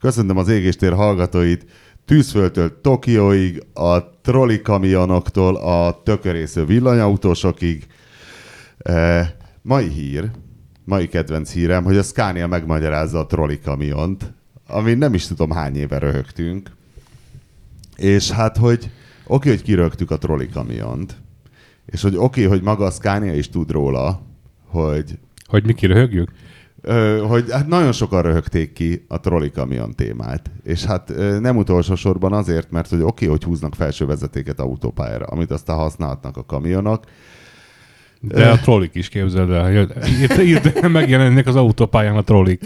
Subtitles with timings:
[0.00, 1.66] Köszöntöm az égéstér hallgatóit
[2.04, 7.86] tűzföldtől Tokióig, a troli kamionoktól a tökörésző villanyautósokig.
[8.78, 10.30] E, mai hír,
[10.84, 14.32] mai kedvenc hírem, hogy a Scania megmagyarázza a troli kamiont,
[14.66, 16.70] ami nem is tudom hány éve röhögtünk.
[17.96, 18.90] És hát, hogy
[19.26, 21.16] oké, hogy kirögtük a troli kamiont,
[21.86, 24.22] és hogy oké, hogy maga a Scania is tud róla,
[24.66, 26.30] hogy Hogy mi kiröhögjük?
[26.82, 30.50] Ö, hogy hát nagyon sokan röhögték ki a troli kamion témát.
[30.62, 35.24] És hát ö, nem utolsó sorban azért, mert hogy oké, hogy húznak felső vezetéket autópályára,
[35.24, 37.04] amit aztán használhatnak a kamionok.
[38.22, 39.88] De a trollik is képzeld el.
[40.38, 42.62] itt megjelennek az autópályán a trollik.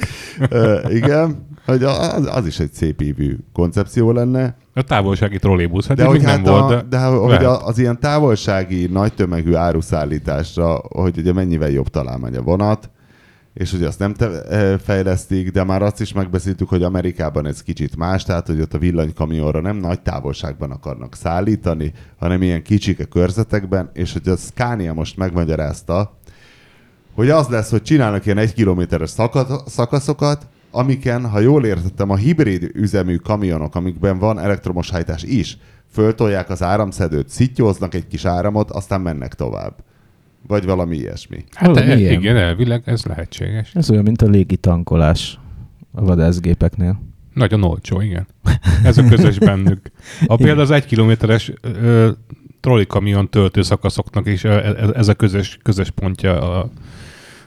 [0.88, 4.57] Igen, hogy az, az is egy szép ívű koncepció lenne.
[4.74, 5.87] A távolsági trollébusz.
[5.87, 7.46] Hát De hogy, hát nem volt, a, de, de hogy lehet.
[7.46, 12.91] a, az ilyen távolsági, nagy tömegű áruszállításra, hogy ugye mennyivel jobb találmány a vonat,
[13.55, 17.63] és hogy azt nem te, eh, fejlesztik, de már azt is megbeszéltük, hogy Amerikában ez
[17.63, 23.05] kicsit más, tehát hogy ott a villanykamionra nem nagy távolságban akarnak szállítani, hanem ilyen kicsike
[23.05, 26.19] körzetekben, és hogy a Scania most megmagyarázta,
[27.15, 32.16] hogy az lesz, hogy csinálnak ilyen egy kilométeres szaka- szakaszokat, amiken, ha jól értettem, a
[32.16, 35.59] hibrid üzemű kamionok, amikben van elektromos hajtás is,
[35.93, 39.74] föltolják az áramszedőt, szittyóznak egy kis áramot, aztán mennek tovább.
[40.46, 41.45] Vagy valami ilyesmi.
[41.50, 42.12] Hát Valami e, ilyen.
[42.12, 43.74] igen, elvileg ez lehetséges.
[43.74, 45.38] Ez olyan, mint a légi tankolás
[45.92, 47.00] a vadászgépeknél.
[47.34, 48.26] Nagyon olcsó, igen.
[48.84, 49.90] Ez a közös bennük.
[50.26, 52.10] A például az egy kilométeres ö,
[52.60, 56.70] trollikamion töltőszakaszoknak is ö, ez, ez a közös, közös pontja a,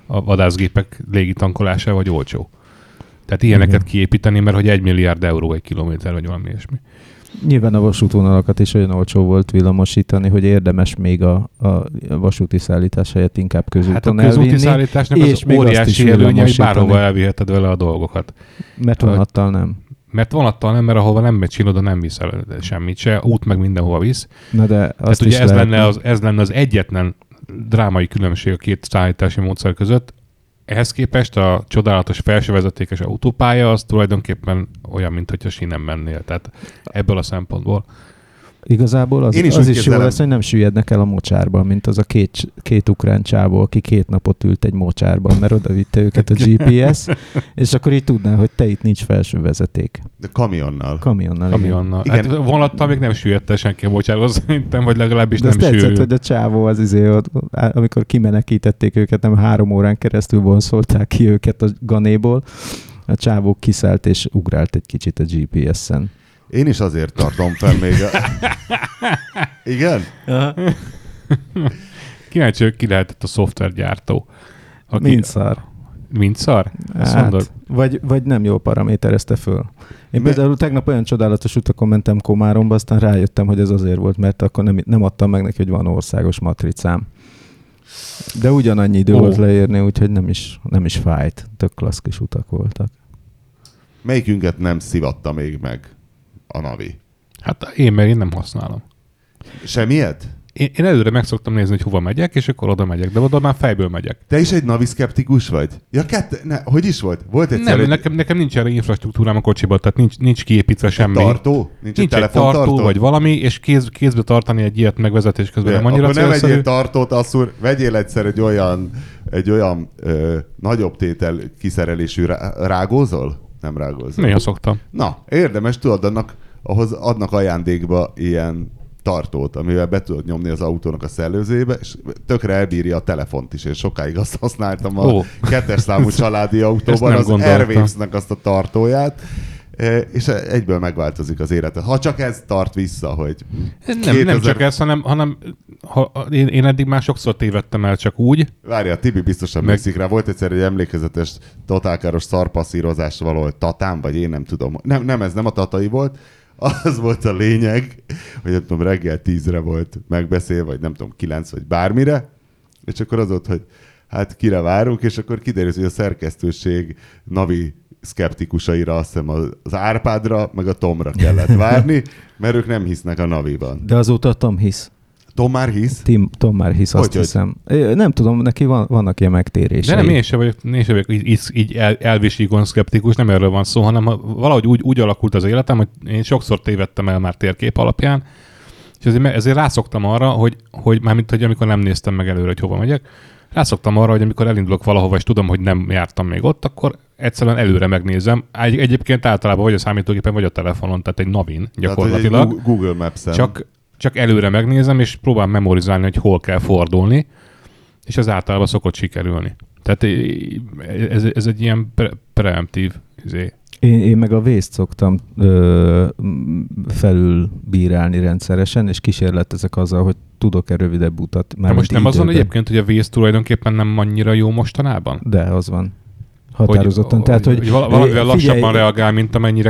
[0.06, 2.50] a vadászgépek légitankolása, vagy olcsó.
[3.26, 3.88] Tehát ilyeneket Igen.
[3.88, 6.78] kiépíteni, mert hogy egy milliárd euró egy kilométer, vagy valami ilyesmi.
[7.46, 13.12] Nyilván a vasútvonalakat is olyan olcsó volt villamosítani, hogy érdemes még a, a vasúti szállítás
[13.12, 16.56] helyett inkább közúton Hát a közúti elvinni, szállításnak és az még is óriási előnye, hogy
[16.58, 18.34] bárhova elviheted vele a dolgokat.
[18.78, 19.76] mert vonattal nem.
[20.12, 24.00] Mert vonattal nem, mert ahova nem megy oda nem viszel semmit se, út meg mindenhova
[24.00, 24.28] visz.
[24.52, 27.16] Na de azt Tehát is ugye ez lehet, lenne, az, ez lenne az egyetlen
[27.70, 30.14] drámai különbség a két szállítási módszer között.
[30.68, 36.24] Ehhez képest a csodálatos felsővezetékes autópálya az tulajdonképpen olyan, mint hogyha sínen mennél.
[36.24, 36.52] Tehát
[36.84, 37.86] ebből a szempontból.
[38.70, 41.88] Igazából az, Én is az is jó lesz, hogy nem süllyednek el a mocsárban, mint
[41.88, 46.02] az a két, két ukrán csávó, aki két napot ült egy mocsárban, mert oda vitte
[46.02, 47.06] őket a GPS,
[47.56, 50.02] és akkor így tudná, hogy te itt nincs felső vezeték.
[50.18, 50.98] De kamionnal.
[50.98, 51.50] Kamionnal.
[51.50, 52.02] Kamionnal.
[52.04, 52.26] Igen.
[52.26, 55.88] Hát vonattal még nem süllyedte senki a bocsánat, szerintem, vagy legalábbis De nem azt tetszett,
[55.88, 56.00] sűrű.
[56.00, 57.10] hogy a csávó az izé,
[57.52, 62.44] amikor kimenekítették őket, nem három órán keresztül vonszolták ki őket a ganéból,
[63.06, 66.10] a csávó kiszállt és ugrált egy kicsit a GPS-en.
[66.50, 68.10] Én is azért tartom fel még a...
[69.64, 70.02] Igen?
[72.30, 74.28] Kíváncsi, hogy ki lehetett a szoftvergyártó.
[74.90, 75.64] Aki, Mint szar.
[76.10, 76.72] Mint szar?
[76.94, 77.42] Mondod?
[77.42, 79.66] Hát, vagy, vagy nem jól paraméterezte föl.
[80.12, 84.42] Én például tegnap olyan csodálatos utakon mentem Komáromba, aztán rájöttem, hogy ez azért volt, mert
[84.42, 87.08] akkor nem, nem adtam meg neki, hogy van országos matricám.
[88.42, 89.20] De ugyanannyi idő Ó.
[89.20, 91.50] volt leérni, úgyhogy nem is, nem is fájt.
[91.58, 92.88] Tök klassz kis utak voltak.
[94.02, 95.97] Melyikünket nem szivatta még meg
[96.48, 97.00] a Navi?
[97.42, 98.84] Hát én, mert én nem használom.
[99.66, 100.28] Semmiet?
[100.54, 103.40] Én, én előre meg szoktam nézni, hogy hova megyek, és akkor oda megyek, de oda
[103.40, 104.18] már fejből megyek.
[104.28, 105.70] Te is egy Navi szkeptikus vagy?
[105.92, 107.26] Ja, kette, ne, hogy is volt?
[107.32, 110.88] Volt egyszer Nem, egy, nekem, nekem nincs erre infrastruktúrám a kocsiban, tehát nincs, nincs kiépítve
[110.88, 111.14] egy semmi.
[111.16, 111.72] tartó?
[111.82, 112.84] Nincs, Nincs egy egy tartó, telefontartó?
[112.84, 116.22] vagy valami, és kéz, kézbe tartani egy ilyet megvezetés közben De, nem annyira akkor ne
[116.22, 116.48] célszerű.
[116.48, 118.90] vegyél tartót, asszúr, vegyél egyszer egy olyan,
[119.30, 123.46] egy olyan ö, nagyobb tétel kiszerelésű rá, rágózol?
[123.62, 124.26] Nem rágózol.
[124.26, 124.80] Néha szoktam.
[124.92, 128.72] Na, érdemes, tudod, annak, ahhoz adnak ajándékba ilyen
[129.08, 133.66] tartót, amivel be tudod nyomni az autónak a szellőzébe, és tökre elbírja a telefont is.
[133.66, 135.24] Én sokáig azt használtam a Ó.
[135.42, 137.30] kettes számú családi autóban, az.
[137.30, 139.22] Airwaves-nek azt a tartóját,
[140.12, 141.84] és egyből megváltozik az életed.
[141.84, 143.36] Ha csak ez tart vissza, hogy
[143.86, 145.38] Nem, nem 2000 csak ez, hanem, hanem
[145.82, 149.96] ha, én, én eddig már sokszor tévedtem el csak úgy, Várja, Tibi biztosan Meg- meg...
[149.96, 150.08] rá.
[150.08, 154.78] Volt egyszer egy emlékezetes totálkáros szarpasszírozás valahol Tatán, vagy én nem tudom.
[154.84, 156.18] Nem, nem, ez nem a tatai volt.
[156.56, 158.04] Az volt a lényeg,
[158.42, 162.30] hogy nem tudom, reggel tízre volt megbeszél, vagy nem tudom, kilenc, vagy bármire,
[162.86, 163.62] és akkor az volt, hogy
[164.08, 167.74] hát kire várunk, és akkor kiderül, hogy a szerkesztőség navi
[168.08, 169.30] szkeptikusaira, azt hiszem
[169.64, 172.04] az Árpádra, meg a Tomra kellett várni,
[172.38, 173.82] mert ők nem hisznek a naviban.
[173.86, 174.92] De azóta Tom hisz.
[175.34, 176.02] Tom már hisz?
[176.02, 177.22] Tim, Tom már hisz, azt Hogy, hogy?
[177.24, 177.56] hiszem.
[177.66, 179.96] Ö, Nem tudom, neki van, vannak ilyen megtérései.
[179.96, 183.50] de nem, én sem vagyok, én sem vagyok így, így, el, elvisígon szkeptikus, nem erről
[183.50, 187.20] van szó, hanem ha valahogy úgy, úgy alakult az életem, hogy én sokszor tévedtem el
[187.20, 188.24] már térkép alapján,
[189.00, 192.60] és ezért, ezért rászoktam arra, hogy, hogy mármint, hogy amikor nem néztem meg előre, hogy
[192.60, 193.08] hova megyek,
[193.54, 197.58] rászoktam arra, hogy amikor elindulok valahova, és tudom, hogy nem jártam még ott, akkor egyszerűen
[197.58, 198.44] előre megnézem.
[198.52, 202.32] Egy, egyébként általában vagy a számítógépen, vagy a telefonon, tehát egy navin gyakorlatilag.
[202.32, 203.34] Tehát, egy Google Maps-en.
[203.34, 203.66] Csak,
[203.98, 207.28] csak előre megnézem, és próbálom memorizálni, hogy hol kell fordulni,
[208.06, 209.56] és ez általában szokott sikerülni.
[209.84, 210.04] Tehát
[211.12, 212.94] ez, ez egy ilyen pre- preemptív
[213.26, 213.54] izé.
[213.80, 216.08] Én, én meg a vészt szoktam ö,
[216.88, 221.56] felülbírálni rendszeresen, és kísérletezek azzal, hogy tudok-e rövidebb utat.
[221.58, 222.20] Már most nem időben.
[222.20, 225.22] azon egyébként, hogy a vész tulajdonképpen nem annyira jó mostanában?
[225.24, 225.94] De, az van.
[226.58, 227.18] Határozottan.
[227.18, 229.70] Hogy, Tehát, hogy, hogy valamivel lassabban reagál, mint amennyire,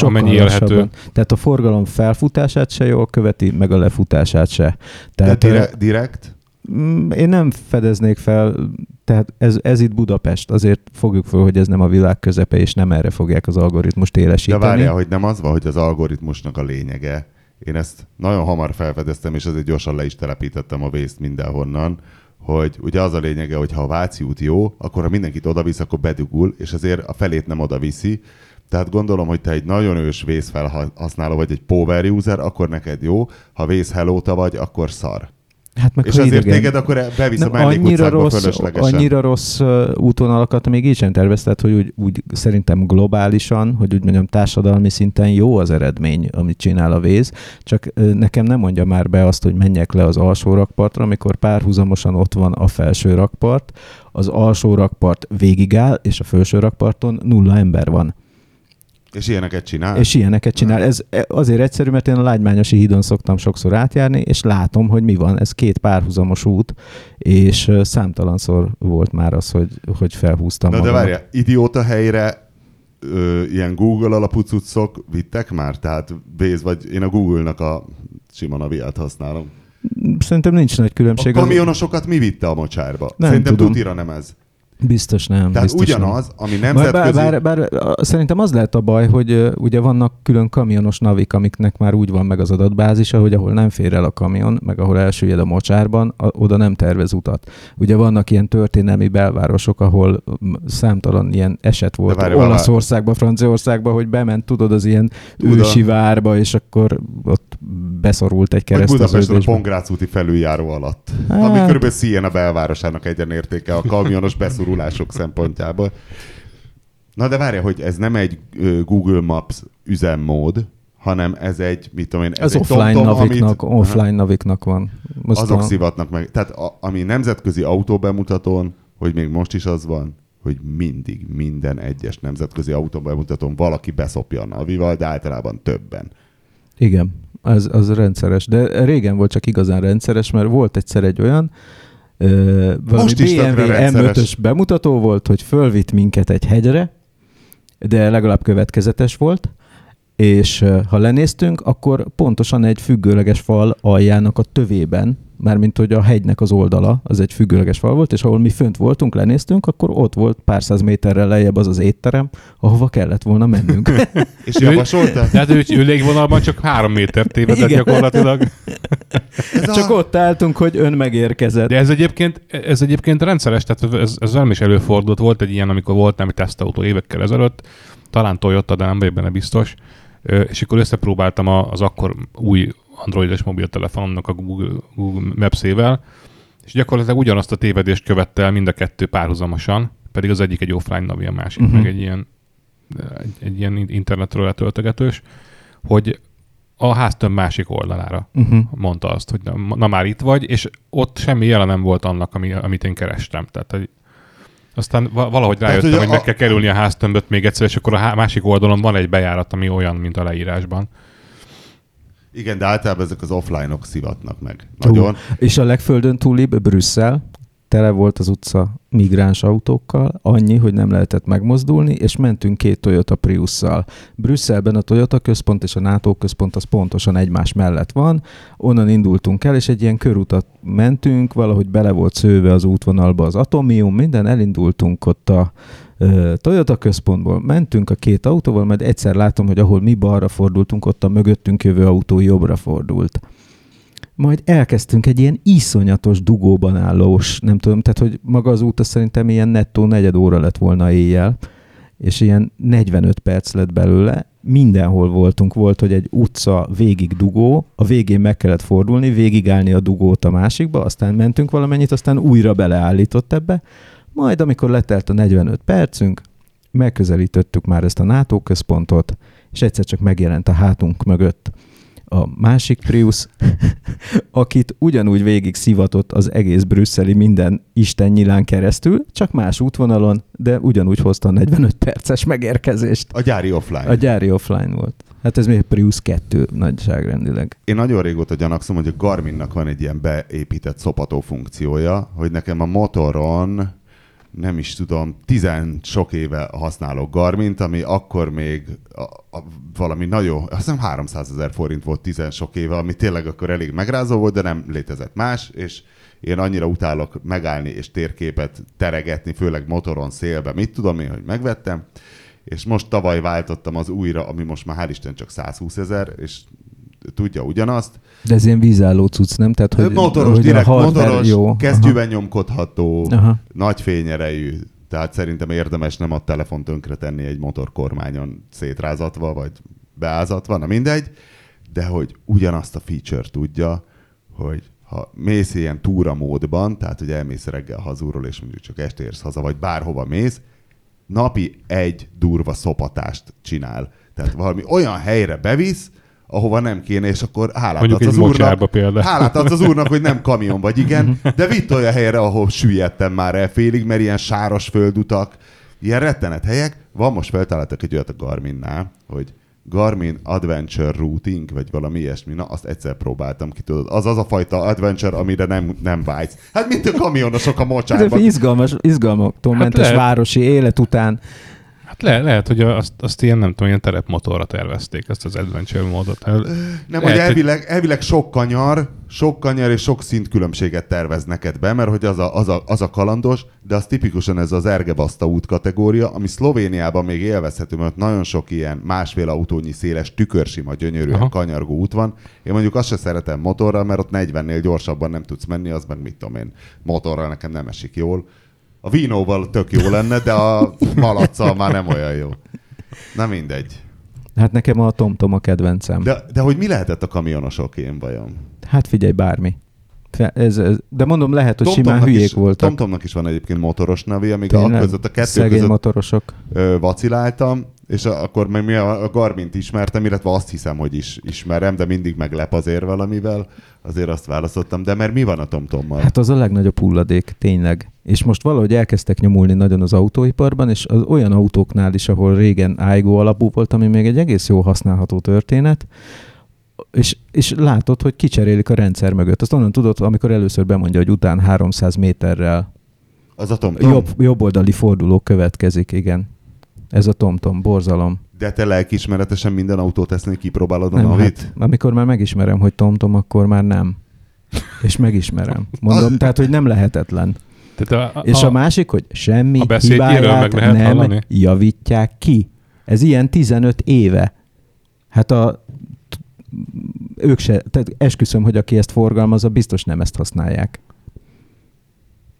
[0.00, 0.88] amennyi élhető.
[1.12, 4.76] Tehát a forgalom felfutását se jól követi, meg a lefutását se.
[5.14, 5.78] Tehát, De direkt?
[5.78, 6.34] direkt?
[6.72, 8.70] Mm, én nem fedeznék fel,
[9.04, 12.74] tehát ez, ez itt Budapest, azért fogjuk fel, hogy ez nem a világ közepe, és
[12.74, 14.62] nem erre fogják az algoritmust élesíteni.
[14.62, 17.26] De várjál, hogy nem az van, hogy az algoritmusnak a lényege.
[17.58, 21.98] Én ezt nagyon hamar felfedeztem, és azért gyorsan le is telepítettem a vészt mindenhonnan,
[22.50, 25.80] hogy ugye az a lényege, hogy ha a Váci út jó, akkor ha mindenkit odavisz,
[25.80, 28.20] akkor bedugul, és azért a felét nem oda viszi.
[28.68, 33.28] Tehát gondolom, hogy te egy nagyon ős vészfelhasználó vagy egy power user, akkor neked jó,
[33.52, 35.28] ha vész hello vagy, akkor szar.
[35.74, 36.52] Hát meg és azért idegen.
[36.52, 38.46] téged akkor bevisz nem, a annyira rossz.
[38.72, 39.60] Annyira rossz
[39.94, 45.30] útvonalakat még így sem tervezted, hogy úgy, úgy szerintem globálisan, hogy úgy mondjam társadalmi szinten
[45.30, 47.32] jó az eredmény, amit csinál a véz,
[47.62, 52.14] csak nekem nem mondja már be azt, hogy menjek le az alsó rakpartra, amikor párhuzamosan
[52.14, 53.78] ott van a felső rakpart,
[54.12, 58.14] az alsó rakpart végigáll, és a felső rakparton nulla ember van.
[59.12, 59.96] És ilyeneket csinál?
[59.96, 60.82] És ilyeneket csinál.
[60.82, 65.14] Ez azért egyszerű, mert én a Lágymányosi hídon szoktam sokszor átjárni, és látom, hogy mi
[65.14, 65.40] van.
[65.40, 66.74] Ez két párhuzamos út,
[67.18, 69.68] és számtalanszor volt már az, hogy,
[69.98, 72.50] hogy felhúztam Na de várja, idióta helyre
[73.00, 75.78] ö, ilyen Google alapú cuccok vittek már?
[75.78, 77.84] Tehát Béz, vagy én a Google-nak a
[78.32, 79.50] sima naviát használom.
[80.18, 81.36] Szerintem nincs nagy különbség.
[81.36, 83.10] A kamionosokat mi vitte a mocsárba?
[83.16, 83.72] Nem Szerintem tudom.
[83.72, 84.34] tutira nem ez.
[84.86, 85.52] Biztos nem.
[85.52, 86.46] Tehát biztos ugyanaz, nem.
[86.46, 87.12] ami nemzetközi...
[87.12, 91.78] Bár, bár, bár, szerintem az lehet a baj, hogy ugye vannak külön kamionos navik, amiknek
[91.78, 94.98] már úgy van meg az adatbázisa, hogy ahol nem fér el a kamion, meg ahol
[94.98, 97.50] elsüllyed a mocsárban, a, oda nem tervez utat.
[97.76, 100.22] Ugye vannak ilyen történelmi belvárosok, ahol
[100.66, 105.58] számtalan ilyen eset volt várj, Olaszországban, Franciaországban, hogy bement, tudod, az ilyen Tudom.
[105.58, 107.58] ősi várba, és akkor ott
[108.00, 109.18] beszorult egy kereszteződésbe.
[109.18, 111.10] Budapesten a Pongrác úti felüljáró alatt.
[111.28, 111.42] Hát...
[111.42, 115.92] Ami körülbelül Siena belvárosának egyenértéke a kamionos beszorul gurulások szempontjából.
[117.14, 118.38] Na de várja, hogy ez nem egy
[118.84, 120.66] Google Maps üzemmód,
[120.98, 124.64] hanem ez egy, mit tudom én, ez, ez egy offline tom, naviknak, amit, offline naviknak
[124.64, 124.90] van.
[125.22, 125.62] Most azok a...
[125.62, 126.30] szivatnak meg.
[126.30, 132.18] Tehát a, ami nemzetközi autóbemutatón, hogy még most is az van, hogy mindig minden egyes
[132.18, 136.10] nemzetközi autóbemutatón valaki beszopja a navival, de általában többen.
[136.78, 138.46] Igen, az, az rendszeres.
[138.46, 141.50] De régen volt csak igazán rendszeres, mert volt egyszer egy olyan,
[142.20, 146.92] valami Most BMW M5-ös bemutató volt, hogy fölvitt minket egy hegyre,
[147.78, 149.50] de legalább következetes volt,
[150.16, 156.40] és ha lenéztünk, akkor pontosan egy függőleges fal aljának a tövében mármint hogy a hegynek
[156.40, 160.14] az oldala, az egy függőleges fal volt, és ahol mi fönt voltunk, lenéztünk, akkor ott
[160.14, 163.90] volt pár száz méterrel lejjebb az az étterem, ahova kellett volna mennünk.
[164.44, 165.28] és javasolta?
[165.28, 167.84] Tehát ő, ő légvonalban csak három méter tévedett Igen.
[167.84, 168.42] gyakorlatilag.
[169.52, 169.94] Ez csak a...
[169.94, 171.68] ott álltunk, hogy ön megérkezett.
[171.68, 175.18] De ez egyébként, ez egyébként rendszeres, tehát ez, ez velem is előfordult.
[175.18, 177.66] Volt egy ilyen, amikor volt nem tesztautó évekkel ezelőtt,
[178.10, 179.74] talán Toyota, de nem vagyok benne biztos,
[180.48, 182.68] és akkor összepróbáltam az akkor új
[183.04, 186.04] androides mobiltelefonnak a Google, Google Maps-ével,
[186.64, 190.72] és gyakorlatilag ugyanazt a tévedést követte el mind a kettő párhuzamosan, pedig az egyik egy
[190.72, 191.76] offline navi, a másik uh-huh.
[191.76, 192.26] meg egy ilyen,
[193.18, 195.22] egy, egy ilyen internetről letöltögetős,
[195.82, 196.20] hogy
[196.76, 198.64] a háztömb másik oldalára uh-huh.
[198.70, 202.34] mondta azt, hogy na, na már itt vagy, és ott semmi jele nem volt annak,
[202.34, 203.46] ami, amit én kerestem.
[203.50, 203.88] Tehát hogy
[204.74, 206.10] aztán valahogy rájöttem, Tehát, hogy, hogy a...
[206.10, 209.08] meg kell kerülni a háztömböt még egyszer, és akkor a há- másik oldalon van egy
[209.08, 210.88] bejárat, ami olyan, mint a leírásban.
[212.32, 214.70] Igen, de általában ezek az offline-ok szivatnak meg.
[214.78, 215.14] Nagyon.
[215.14, 217.30] Uh, és a legföldön túlibb Brüsszel,
[217.70, 223.14] tele volt az utca migráns autókkal, annyi, hogy nem lehetett megmozdulni, és mentünk két Toyota
[223.14, 223.84] Priusszal.
[224.14, 228.22] Brüsszelben a Toyota központ és a NATO központ az pontosan egymás mellett van,
[228.56, 233.34] onnan indultunk el, és egy ilyen körutat mentünk, valahogy bele volt szőve az útvonalba az
[233.34, 235.52] atomium, minden, elindultunk ott a
[236.36, 241.04] Toyota központból mentünk a két autóval, majd egyszer látom, hogy ahol mi balra fordultunk, ott
[241.04, 243.20] a mögöttünk jövő autó jobbra fordult.
[244.14, 249.28] Majd elkezdtünk egy ilyen iszonyatos dugóban állós, nem tudom, tehát hogy maga az út szerintem
[249.28, 251.38] ilyen nettó negyed óra lett volna éjjel,
[251.98, 257.84] és ilyen 45 perc lett belőle, mindenhol voltunk, volt, hogy egy utca végig dugó, a
[257.84, 263.32] végén meg kellett fordulni, végigállni a dugót a másikba, aztán mentünk valamennyit, aztán újra beleállított
[263.32, 263.62] ebbe,
[264.20, 266.20] majd amikor letelt a 45 percünk,
[266.70, 269.16] megközelítettük már ezt a NATO központot,
[269.52, 271.50] és egyszer csak megjelent a hátunk mögött
[272.12, 273.26] a másik Prius,
[274.30, 280.58] akit ugyanúgy végig szivatott az egész brüsszeli minden Isten nyilán keresztül, csak más útvonalon, de
[280.58, 283.06] ugyanúgy hozta a 45 perces megérkezést.
[283.12, 283.88] A gyári offline.
[283.88, 285.04] A gyári offline volt.
[285.22, 287.56] Hát ez még Prius 2 nagyságrendileg.
[287.64, 292.60] Én nagyon régóta gyanakszom, hogy a Garminnak van egy ilyen beépített szopató funkciója, hogy nekem
[292.60, 293.79] a motoron
[294.30, 299.02] nem is tudom, tizen sok éve használok Garmint, ami akkor még a,
[299.36, 299.42] a,
[299.76, 303.72] valami nagyon, azt hiszem 300 ezer forint volt tizen sok éve, ami tényleg akkor elég
[303.72, 305.82] megrázó volt, de nem létezett más, és
[306.20, 311.84] én annyira utálok megállni és térképet teregetni, főleg motoron, szélbe, mit tudom én, hogy megvettem,
[312.44, 316.40] és most tavaly váltottam az újra, ami most már hál' Isten csak 120 ezer, és
[317.14, 318.00] tudja ugyanazt.
[318.24, 319.52] De ez ilyen vízálló cucc, nem?
[319.52, 321.56] Tehát, hogy, motoros, hogy direkt hardware, motoros, jó.
[321.56, 322.12] kesztyűben Aha.
[322.12, 323.36] nyomkodható, Aha.
[323.52, 324.58] nagy fényerejű.
[324.88, 329.52] Tehát szerintem érdemes nem a telefon tönkre tenni egy motorkormányon szétrázatva, vagy
[329.94, 331.10] beázatva, na mindegy,
[331.72, 333.84] de hogy ugyanazt a feature tudja,
[334.32, 339.02] hogy ha mész ilyen túra módban, tehát hogy elmész reggel hazúról, és mondjuk csak este
[339.02, 340.40] érsz haza, vagy bárhova mész,
[341.06, 343.92] napi egy durva szopatást csinál.
[344.14, 345.90] Tehát valami olyan helyre bevisz,
[346.30, 348.70] ahova nem kéne, és akkor hálát adsz az úrnak.
[348.70, 349.04] Például.
[349.06, 353.12] Hálát adsz az úrnak, hogy nem kamion vagy, igen, de vitt olyan helyre, ahol süllyedtem
[353.12, 355.36] már el félig, mert ilyen sáros földutak,
[355.80, 356.76] ilyen rettenet helyek.
[356.92, 359.32] Van most feltaláltak egy olyat a Garminnál, hogy
[359.64, 363.86] Garmin Adventure Routing, vagy valami ilyesmi, na azt egyszer próbáltam ki, tudod.
[363.90, 366.34] Az az a fajta adventure, amire nem, nem vágysz.
[366.52, 368.18] Hát mint a kamionosok a mocsárban.
[368.18, 369.96] Ez izgalmas, izgalmaktól hát mentes lehet.
[369.96, 371.20] városi élet után
[372.02, 376.26] le, lehet, hogy azt, azt ilyen, nem tudom, ilyen terepmotorra tervezték, ezt az adventure módot.
[376.26, 376.42] Nem,
[376.88, 381.88] lehet, hogy elvileg, elvileg sok kanyar, sok kanyar és sok szintkülönbséget tervez neked be, mert
[381.88, 385.46] hogy az a, az a, az a kalandos, de az tipikusan ez az Ergebaszta út
[385.46, 391.28] kategória, ami Szlovéniában még élvezhető, mert nagyon sok ilyen másfél autónyi széles, tükörsima, gyönyörűen Aha.
[391.28, 392.14] kanyargó út van.
[392.42, 396.02] Én mondjuk azt se szeretem motorral, mert ott 40-nél gyorsabban nem tudsz menni, az meg
[396.02, 396.52] mit tudom én,
[396.82, 398.24] motorral nekem nem esik jól.
[398.80, 402.28] A vínóval tök jó lenne, de a malacsal már nem olyan jó.
[403.16, 403.82] Na mindegy.
[404.36, 406.02] Hát nekem a TomTom a kedvencem.
[406.02, 408.36] De, de hogy mi lehetett a kamionosok én vajon?
[408.66, 409.56] Hát figyelj, bármi.
[410.18, 412.68] Ez, ez, de mondom, lehet, hogy Tom simán hülyék is, voltak.
[412.68, 416.22] TomTomnak is van egyébként motoros nevi, amíg a között a kettő Szegény között motorosok.
[416.52, 421.18] Ö, vaciláltam, és akkor meg mi a, a Garmint ismertem, illetve azt hiszem, hogy is
[421.22, 423.46] ismerem, de mindig meglep azért valamivel,
[423.82, 424.82] azért azt választottam.
[424.82, 426.00] De mert mi van a TomTommal?
[426.00, 427.92] Hát az a legnagyobb hulladék, tényleg.
[428.02, 432.72] És most valahogy elkezdtek nyomulni nagyon az autóiparban, és az olyan autóknál is, ahol régen
[432.72, 435.86] Aigo alapú volt, ami még egy egész jó használható történet,
[436.90, 439.42] és, és látod, hogy kicserélik a rendszer mögött.
[439.42, 442.72] Azt onnan tudod, amikor először bemondja, hogy után 300 méterrel
[443.36, 443.90] az a tom, -tom.
[443.90, 446.28] Jobb, jobb oldali forduló következik, igen.
[446.90, 448.20] Ez a TomTom, borzalom.
[448.38, 451.38] De te lelkismeretesen minden autótesznél kipróbálod a nem, navit?
[451.38, 453.96] Hát, amikor már megismerem, hogy TomTom, akkor már nem.
[454.82, 455.68] És megismerem.
[455.80, 457.36] Mondom, tehát, hogy nem lehetetlen.
[457.74, 461.20] Tehát a, a, és a másik, hogy semmi a hibáját meg nem hallani?
[461.28, 462.50] javítják ki.
[462.84, 464.34] Ez ilyen 15 éve.
[465.08, 465.64] Hát a
[467.16, 470.80] ők se, tehát esküszöm, hogy aki ezt forgalmazza, biztos nem ezt használják.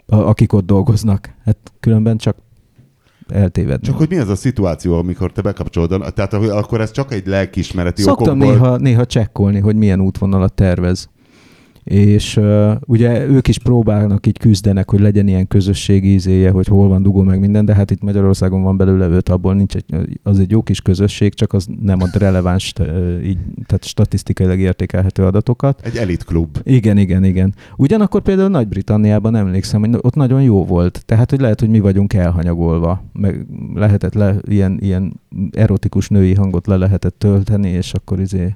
[0.07, 1.35] A, akik ott dolgoznak.
[1.45, 2.37] Hát különben csak
[3.31, 3.87] eltévedni.
[3.87, 8.03] Csak hogy mi az a szituáció, amikor te bekapcsolod, tehát akkor ez csak egy lelkismereti
[8.03, 8.53] Szoktam okokból...
[8.53, 11.09] néha, néha csekkolni, hogy milyen útvonalat tervez
[11.91, 16.89] és uh, ugye ők is próbálnak így küzdenek, hogy legyen ilyen közösségi izéje, hogy hol
[16.89, 19.85] van dugó meg minden, de hát itt Magyarországon van belőle öt, abból nincs egy,
[20.23, 22.73] az egy jó kis közösség, csak az nem ad releváns,
[23.25, 25.81] így, tehát statisztikailag értékelhető adatokat.
[25.85, 26.59] Egy elitklub.
[26.63, 27.55] Igen, igen, igen.
[27.77, 32.13] Ugyanakkor például Nagy-Britanniában emlékszem, hogy ott nagyon jó volt, tehát hogy lehet, hogy mi vagyunk
[32.13, 35.21] elhanyagolva, meg lehetett le, ilyen, ilyen
[35.51, 38.55] erotikus női hangot le lehetett tölteni, és akkor izé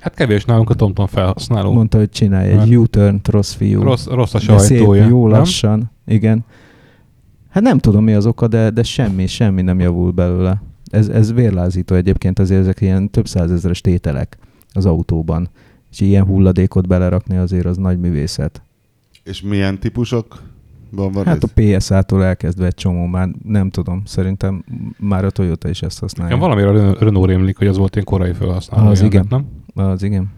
[0.00, 1.72] Hát kevés nálunk a TomTom felhasználó.
[1.72, 3.82] Mondta, hogy csinálj egy U-turn rossz fiú.
[3.82, 5.02] Rossz, rossz a sajtója.
[5.02, 6.16] Szép, jó lassan, nem?
[6.16, 6.44] igen.
[7.48, 10.62] Hát nem tudom mi az oka, de, de semmi, semmi nem javul belőle.
[10.90, 14.38] Ez, ez vérlázító egyébként, azért ezek ilyen több százezeres tételek
[14.72, 15.48] az autóban.
[15.90, 18.62] És ilyen hulladékot belerakni azért az nagy művészet.
[19.24, 20.42] És milyen típusok?
[20.90, 21.50] Van, van hát ez?
[21.54, 24.64] a PSA-tól elkezdve egy csomó, már nem tudom, szerintem
[24.98, 26.36] már a Toyota is ezt használja.
[26.36, 28.88] Igen, valamire Renault rémlik, hogy az volt ilyen korai felhasználó.
[28.88, 29.26] Az igen.
[29.28, 29.46] Nem?
[29.78, 30.30] Az igen.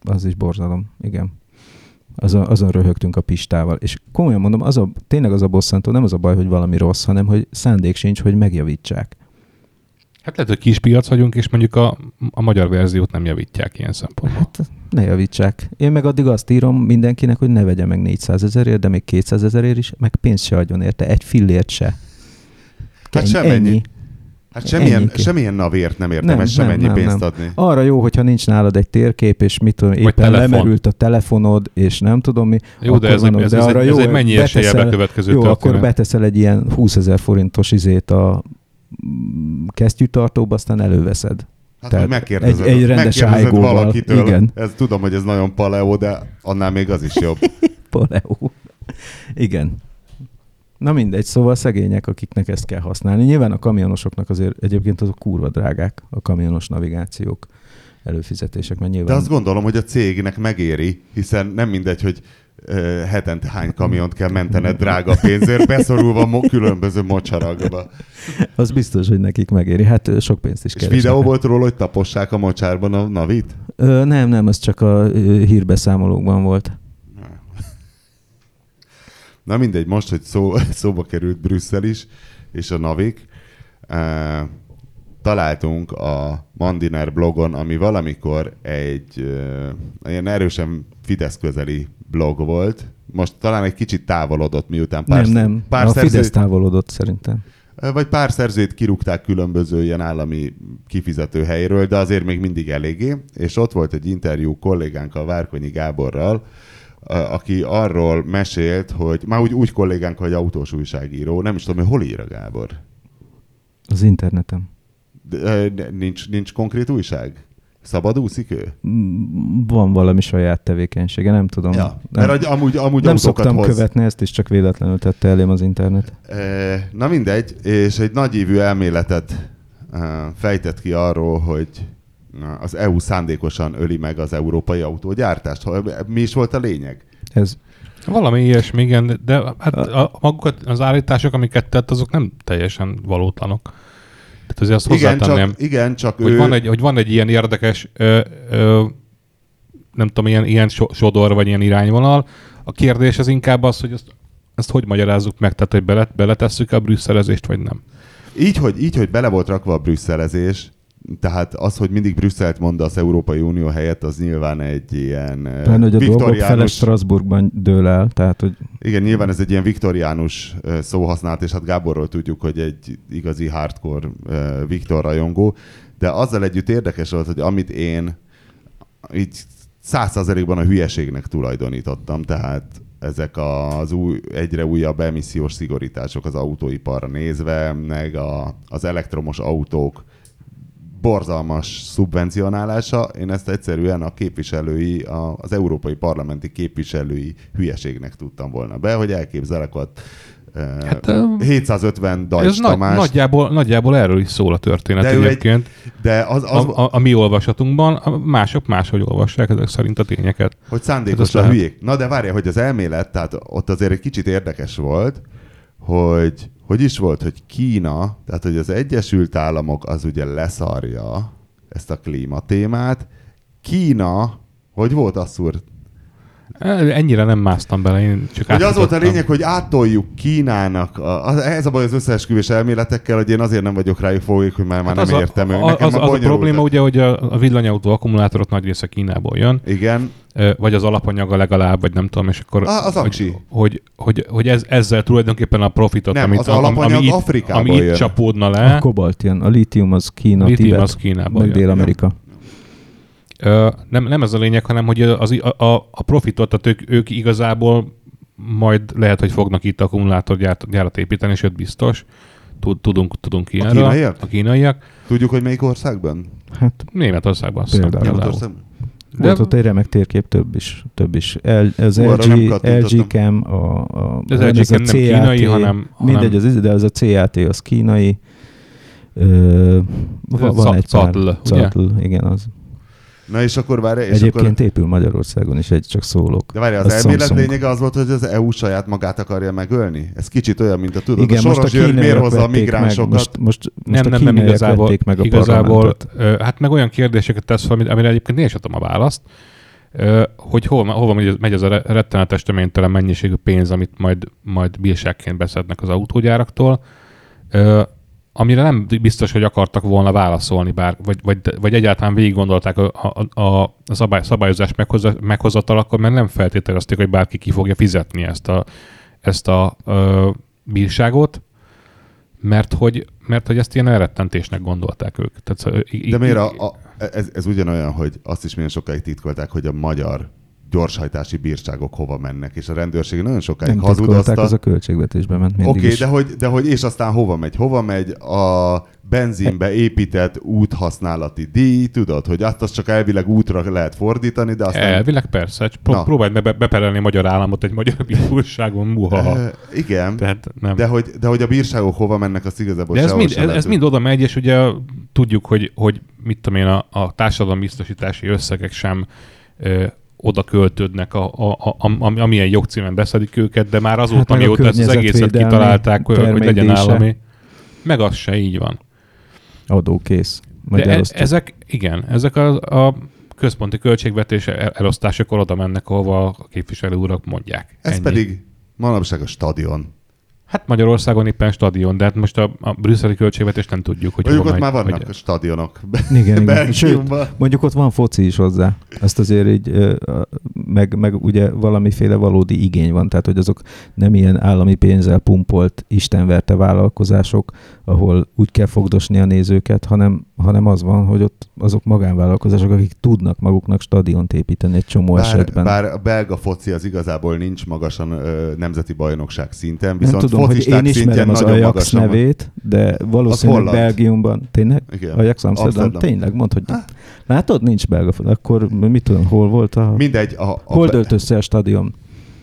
[0.00, 1.32] Az is borzalom, igen.
[2.16, 3.76] Azon, azon röhögtünk a Pistával.
[3.76, 6.76] És komolyan mondom, az a, tényleg az a bosszantó, nem az a baj, hogy valami
[6.76, 9.16] rossz, hanem hogy szándék sincs, hogy megjavítsák.
[10.22, 11.98] Hát lehet, hogy kis piac vagyunk, és mondjuk a,
[12.30, 14.38] a magyar verziót nem javítják ilyen szempontból.
[14.38, 15.70] Hát ne javítsák.
[15.76, 19.44] Én meg addig azt írom mindenkinek, hogy ne vegye meg 400 ezerért, de még 200
[19.44, 21.98] ezerért is, meg pénzt se adjon érte, egy fillért se.
[23.10, 23.54] Hát sem ennyi.
[23.54, 23.82] ennyi.
[24.54, 27.28] Hát semmilyen, Ennyi semmilyen navért nem érdemes Nem, sem nem, ennyi nem, pénzt nem.
[27.28, 27.50] adni.
[27.54, 30.50] Arra jó, hogyha nincs nálad egy térkép, és mit tudom, éppen telefon.
[30.50, 32.58] lemerült a telefonod, és nem tudom mi.
[32.80, 35.42] Jó, de ez, van, ez, de ez, arra ez jó, egy mennyi esélye bekövetkező Jó,
[35.42, 35.64] történet.
[35.74, 38.42] akkor beteszel egy ilyen 20 ezer forintos izét a
[39.68, 41.46] kesztyűtartóba, aztán előveszed.
[41.80, 44.26] Hát, Tehát hogy megkérdezed, egy- egy rendes megkérdezed valakitől.
[44.26, 44.50] igen.
[44.54, 47.38] Ez, tudom, hogy ez nagyon paleó, de annál még az is jobb.
[47.90, 48.50] Paleo.
[49.34, 49.76] Igen.
[50.84, 53.24] Na mindegy, szóval szegények, akiknek ezt kell használni.
[53.24, 57.46] Nyilván a kamionosoknak azért egyébként azok kurva drágák, a kamionos navigációk,
[58.02, 59.14] előfizetések, mert nyilván...
[59.14, 62.20] De azt gondolom, hogy a cégnek megéri, hiszen nem mindegy, hogy
[63.08, 67.90] hetente hány kamiont kell mentened drága pénzért, beszorulva mo- különböző mocsarakba.
[68.54, 69.84] Az biztos, hogy nekik megéri.
[69.84, 71.02] Hát sok pénzt is És keresnek.
[71.02, 73.56] videó volt róla, hogy tapossák a mocsárban a navit?
[73.76, 75.04] Ö, nem, nem, ez csak a
[75.46, 76.70] hírbeszámolókban volt.
[79.44, 82.06] Na mindegy, most, hogy szó, szóba került Brüsszel is,
[82.52, 83.26] és a Navik,
[83.88, 84.42] eh,
[85.22, 92.84] találtunk a Mandiner blogon, ami valamikor egy eh, ilyen erősen Fidesz közeli blog volt.
[93.06, 95.64] Most talán egy kicsit távolodott, miután pár, nem, nem.
[95.68, 97.38] pár a szerzőt, Fidesz távolodott szerintem.
[97.76, 100.54] eh, vagy pár szerzőt kirúgták különböző ilyen állami
[100.86, 103.16] kifizető helyről, de azért még mindig eléggé.
[103.34, 106.42] És ott volt egy interjú kollégánkkal, Várkonyi Gáborral,
[107.06, 111.90] aki arról mesélt, hogy már úgy, úgy kollégánk, hogy autós újságíró, nem is tudom, hogy
[111.92, 112.68] hol ír a Gábor.
[113.86, 114.68] Az interneten.
[115.28, 117.44] De, nincs, nincs konkrét újság?
[117.82, 118.72] Szabad úszik ő?
[118.88, 121.72] Mm, Van valami saját tevékenysége, nem tudom.
[121.72, 123.66] Ja, nem, mert amúgy, amúgy nem szoktam hoz.
[123.66, 126.12] követni ezt, is csak véletlenül tette elém az internet.
[126.92, 129.50] Na mindegy, és egy nagyívű elméletet
[130.34, 131.68] fejtett ki arról, hogy
[132.60, 135.64] az EU szándékosan öli meg az európai autógyártást.
[136.06, 137.04] Mi is volt a lényeg?
[137.32, 137.56] Ez
[138.06, 143.72] Valami ilyesmi, igen, de hát a, magukat, az állítások, amiket tett, azok nem teljesen valótlanok.
[144.40, 146.36] Tehát azért azt Igen hozzátenném, csak, igen, csak hogy, ő...
[146.36, 148.84] van egy, hogy van egy ilyen érdekes, ö, ö,
[149.92, 152.26] nem tudom, ilyen, ilyen so, sodor, vagy ilyen irányvonal.
[152.64, 154.06] A kérdés az inkább az, hogy ezt,
[154.54, 157.82] ezt hogy magyarázzuk meg, tehát hogy bele, beletesszük a brüsszelezést, vagy nem.
[158.38, 160.72] Így hogy, így, hogy bele volt rakva a brüsszelezés,
[161.20, 165.62] tehát az, hogy mindig Brüsszelt mond az Európai Unió helyett, az nyilván egy ilyen eh,
[165.62, 166.72] Pláne, hogy a dolgok fele viktoriánus...
[166.72, 171.64] Strasbourgban dől el, tehát hogy Igen, nyilván ez egy ilyen viktoriánus eh, szóhasználat, és hát
[171.64, 175.56] Gáborról tudjuk, hogy egy igazi hardcore eh, Viktor rajongó,
[175.98, 178.16] de azzal együtt érdekes volt, hogy amit én
[179.14, 179.36] így
[179.80, 182.64] százszázalékban a hülyeségnek tulajdonítottam, tehát
[182.98, 190.04] ezek az új, egyre újabb emissziós szigorítások az autóiparra nézve, meg a, az elektromos autók
[191.08, 198.76] borzalmas szubvencionálása, én ezt egyszerűen a képviselői, a, az európai parlamenti képviselői hülyeségnek tudtam volna
[198.78, 200.00] be, hogy elképzelek ott
[200.54, 205.02] Hát, hát, ö, 750 Dajcs Ez nagy, Tamás, nagyjából, nagyjából erről is szól a történet
[205.02, 205.68] De ő egy- egyébként.
[206.02, 210.04] de az, az, A, a, a mi olvasatunkban, a mások máshogy olvassák ezek szerint a
[210.04, 210.56] tényeket.
[210.68, 211.50] hogy Hát szándékosan azt lehet.
[211.50, 211.80] hülyék.
[211.80, 215.20] Na de várja, hogy az elmélet, tehát ott azért egy kicsit érdekes volt,
[215.84, 221.32] hogy hogy is volt, hogy Kína, tehát hogy az Egyesült Államok az ugye leszarja
[221.68, 223.06] ezt a klímatémát,
[223.60, 224.40] Kína,
[224.72, 225.62] hogy volt asszúr?
[226.58, 231.26] Ennyire nem másztam bele, én csak Hogy az volt a lényeg, hogy áttoljuk Kínának, a,
[231.26, 234.64] az, ez a baj az összeesküvés elméletekkel, hogy én azért nem vagyok rájuk fogék, hogy
[234.66, 235.48] már, már Hát nem az értem.
[235.50, 235.62] a, ők.
[235.62, 238.86] a, Nekem az, már az a probléma ugye, hogy a, a villanyautó akkumulátorok nagy része
[238.86, 240.10] Kínából jön, Igen,
[240.56, 242.62] vagy az alapanyaga legalább, vagy nem tudom, és akkor...
[242.62, 243.34] Ah, az hogy, aksi.
[243.48, 247.60] hogy, hogy, hogy ez, ezzel tulajdonképpen a profitot, Nem, amit, az alapanyag ami, itt, Afrikából
[247.70, 247.94] ami itt jön.
[247.94, 251.48] csapódna a le, kobalt jön, a lítium az Kína, a litium Tibet, az Kínából meg
[251.50, 251.58] jön.
[251.58, 252.06] Dél-Amerika.
[252.06, 252.23] Ö,
[253.90, 257.10] nem, nem ez a lényeg, hanem hogy az, a, a, a profitot, tehát ők, ők
[257.10, 257.92] igazából
[258.36, 262.04] majd lehet, hogy fognak itt akkumulátorgyárat építeni, sőt biztos.
[262.60, 263.82] Tud- Tudunk, tudunk ilyenről.
[263.82, 264.16] kínaiak?
[264.20, 264.84] A kínaiak.
[265.06, 266.26] tudjuk, hogy melyik országban?
[266.60, 268.04] Hát Németországban Például.
[268.04, 268.62] Németországban?
[269.18, 270.84] De- volt ott egy remek térkép, több is.
[270.94, 271.36] Több is.
[271.42, 272.58] El, az Hú, LG.
[272.62, 276.60] LG Cam, a, a, az ez LG a Cam nem kínai, hanem- Mindegy, hanem- az,
[276.60, 278.18] de az a CAT az kínai.
[279.14, 279.78] Ö,
[280.28, 281.02] van, Ez van egy pár.
[281.12, 281.34] Zatl, ugye?
[281.42, 282.46] Zatl, igen, az.
[283.26, 284.66] Na és akkor várj, és Egyébként akkor...
[284.66, 286.52] épül Magyarországon is, egy csak szólok.
[286.52, 287.38] De várj, az, A elmélet Samsung.
[287.38, 290.10] lényege az volt, hogy az EU saját magát akarja megölni?
[290.14, 292.40] Ez kicsit olyan, mint a tudod, Igen, a most a Soros György miért hozza a
[292.40, 293.12] vették meg, migránsokat?
[293.12, 296.88] most, most, most Nem, a nem, nem, igazából, meg a igazából ö, hát meg olyan
[296.88, 299.20] kérdéseket tesz fel, amire egyébként én sem tudom a választ,
[299.92, 304.80] ö, hogy hova, hova megy, az a re- rettenetes töménytelen mennyiségű pénz, amit majd, majd
[304.80, 306.82] bírságként beszednek az autógyáraktól,
[307.50, 307.82] ö,
[308.36, 312.90] amire nem biztos, hogy akartak volna válaszolni, bár, vagy, vagy, vagy egyáltalán végig gondolták a,
[313.34, 318.48] a, a, szabály, szabályozás meghoza, meghozatalakor, mert nem feltételezték, hogy bárki ki fogja fizetni ezt
[318.48, 318.64] a,
[319.20, 320.30] ezt a ö,
[320.62, 321.42] bírságot,
[322.40, 325.34] mert hogy, mert hogy ezt ilyen elrettentésnek gondolták ők.
[325.38, 329.66] Tehát, De miért a, a, ez, ez ugyanolyan, hogy azt is milyen sokáig titkolták, hogy
[329.66, 330.30] a magyar
[330.74, 334.42] gyorshajtási bírságok hova mennek, és a rendőrség nagyon sokáig Nem hazudozta.
[334.42, 335.98] az a költségvetésbe ment mindig Oké, okay, is.
[335.98, 337.56] de hogy, de hogy és aztán hova megy?
[337.56, 341.86] Hova megy a benzinbe épített úthasználati díj?
[341.86, 344.82] Tudod, hogy azt, azt csak elvileg útra lehet fordítani, de aztán...
[344.82, 345.70] Elvileg persze.
[345.82, 349.36] Pró- próbálj meg be- beperelni a magyar államot egy magyar bíróságon, muha.
[349.36, 350.76] Ö, igen, Tehát nem.
[350.76, 353.66] de hogy, de hogy a bírságok hova mennek, azt igazából De ez mind, ez, ez
[353.66, 354.66] mind oda megy, és ugye
[355.12, 359.06] tudjuk, hogy, hogy mit tudom én, a, a társadalombiztosítási összegek sem
[359.58, 359.86] ö,
[360.24, 364.38] oda költődnek, a, a, a, a, amilyen jogcímen beszedik őket, de már azóta, Hát meg
[364.38, 367.16] a mióta ezt az egészet kitalálták, hogy hogy legyen állami,
[367.82, 368.78] meg az se így van.
[369.66, 370.40] Adókész.
[370.64, 371.20] Majd De e, elosztjuk.
[371.20, 372.96] ezek, igen, ezek a, a
[373.36, 377.78] központi költségvetés el- elosztásokor oda mennek, ahova a képviselő urak mondják.
[377.82, 378.02] Ez Ennyi.
[378.02, 378.44] pedig
[378.76, 379.93] manapság a stadion.
[380.54, 384.46] Hát Magyarországon éppen stadion, de hát most a, a brüsszeli költségvetést nem tudjuk, hogy Mondjuk
[384.46, 385.80] ott már vannak hogy- a stadionok.
[386.20, 386.72] Igen, igen.
[386.72, 387.00] Sőt,
[387.36, 388.76] mondjuk ott van foci is hozzá.
[389.00, 389.96] Ezt azért így,
[390.52, 393.60] meg, meg ugye valamiféle valódi igény van, tehát hogy azok
[393.94, 397.50] nem ilyen állami pénzzel pumpolt, istenverte vállalkozások,
[397.84, 402.92] ahol úgy kell fogdosni a nézőket, hanem, hanem az van, hogy ott azok magánvállalkozások, akik
[403.00, 405.64] tudnak maguknak stadiont építeni egy csomó Bár, esetben.
[405.64, 410.40] bár a belga foci az igazából nincs magasan ö, nemzeti bajnokság szinten, nem viszont tudom,
[410.46, 413.74] hogy én ismerem az Ajax nevét, de valószínűleg.
[413.74, 414.82] Belgiumban, tényleg?
[414.92, 415.18] Igen.
[415.18, 416.00] Ajax Amsterdam, Amsterdam.
[416.00, 416.84] tényleg, mondd, hogy Há.
[417.26, 419.94] látod, nincs belga, akkor mit tudom, hol volt a...
[419.96, 421.94] Mindegy, a, a, Hol dölt össze a stadion?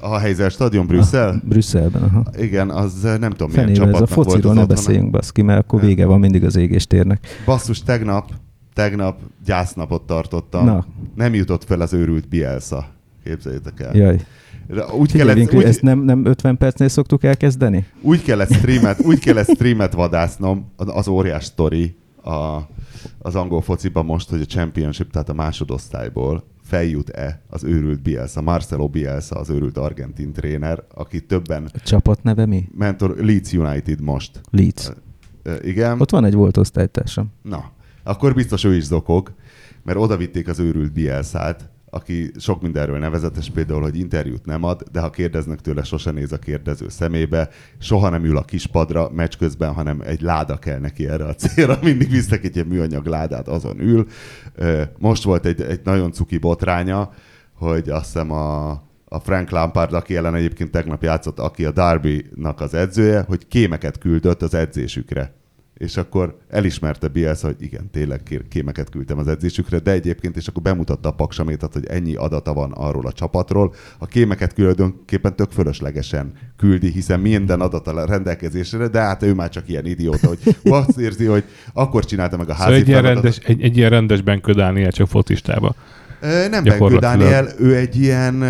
[0.01, 1.29] a Heiser stadion Brüsszel?
[1.29, 2.23] Ah, Brüsszelben, aha.
[2.37, 5.09] Igen, az eh, nem tudom milyen Fenével ez a csapatnak volt fociról az ne beszéljünk,
[5.09, 7.41] baszki, mert akkor vége van mindig az égéstérnek.
[7.45, 8.29] Basszus, tegnap,
[8.73, 10.65] tegnap gyásznapot tartottam.
[10.65, 10.85] Na.
[11.15, 12.85] Nem jutott fel az őrült Bielsa.
[13.23, 13.95] Képzeljétek el.
[13.95, 14.19] Jaj.
[14.69, 17.85] Úgy Figyelj, kellett, Vinkli, úgy, ezt nem, nem 50 percnél szoktuk elkezdeni?
[18.01, 22.57] úgy kellett streamet, úgy kellett streamet vadásznom, az, óriás sztori a,
[23.19, 28.87] az angol fociban most, hogy a championship, tehát a másodosztályból feljut-e az őrült Bielsa, Marcelo
[28.87, 32.67] Bielsa, az őrült argentin tréner, aki többen A csapat neve mi?
[32.77, 34.41] mentor Leeds United most.
[34.51, 34.89] Leeds.
[35.43, 36.01] Ö, Igen.
[36.01, 37.31] Ott van egy volt osztálytársam.
[37.41, 37.71] Na,
[38.03, 39.33] akkor biztos ő is zokog,
[39.83, 44.83] mert oda vitték az őrült Bielszát, aki sok mindenről nevezetes, például, hogy interjút nem ad,
[44.91, 49.37] de ha kérdeznek tőle, sose néz a kérdező szemébe, soha nem ül a kispadra meccs
[49.37, 53.47] közben, hanem egy láda kell neki erre a célra, mindig visznek egy ilyen műanyag ládát,
[53.47, 54.07] azon ül.
[54.97, 57.09] Most volt egy, egy nagyon cuki botránya,
[57.53, 58.69] hogy azt hiszem a,
[59.05, 63.97] a Frank Lampard, aki ellen egyébként tegnap játszott, aki a Derby-nak az edzője, hogy kémeket
[63.97, 65.40] küldött az edzésükre.
[65.81, 70.61] És akkor elismerte Bielsa, hogy igen, tényleg kémeket küldtem az edzésükre, de egyébként, és akkor
[70.61, 73.73] bemutatta a paksamétat, hogy ennyi adata van arról a csapatról.
[73.97, 79.49] A kémeket különképpen tök fölöslegesen küldi, hiszen minden adat a rendelkezésre, de hát ő már
[79.49, 80.39] csak ilyen idióta, hogy
[80.81, 83.89] azt érzi, hogy akkor csinálta meg a házi Szóval egy ilyen, rendes, egy, egy ilyen
[83.89, 85.75] rendesben ködálni csak focistába.
[86.49, 86.63] Nem.
[86.63, 88.43] Benkő Dániel, ő egy ilyen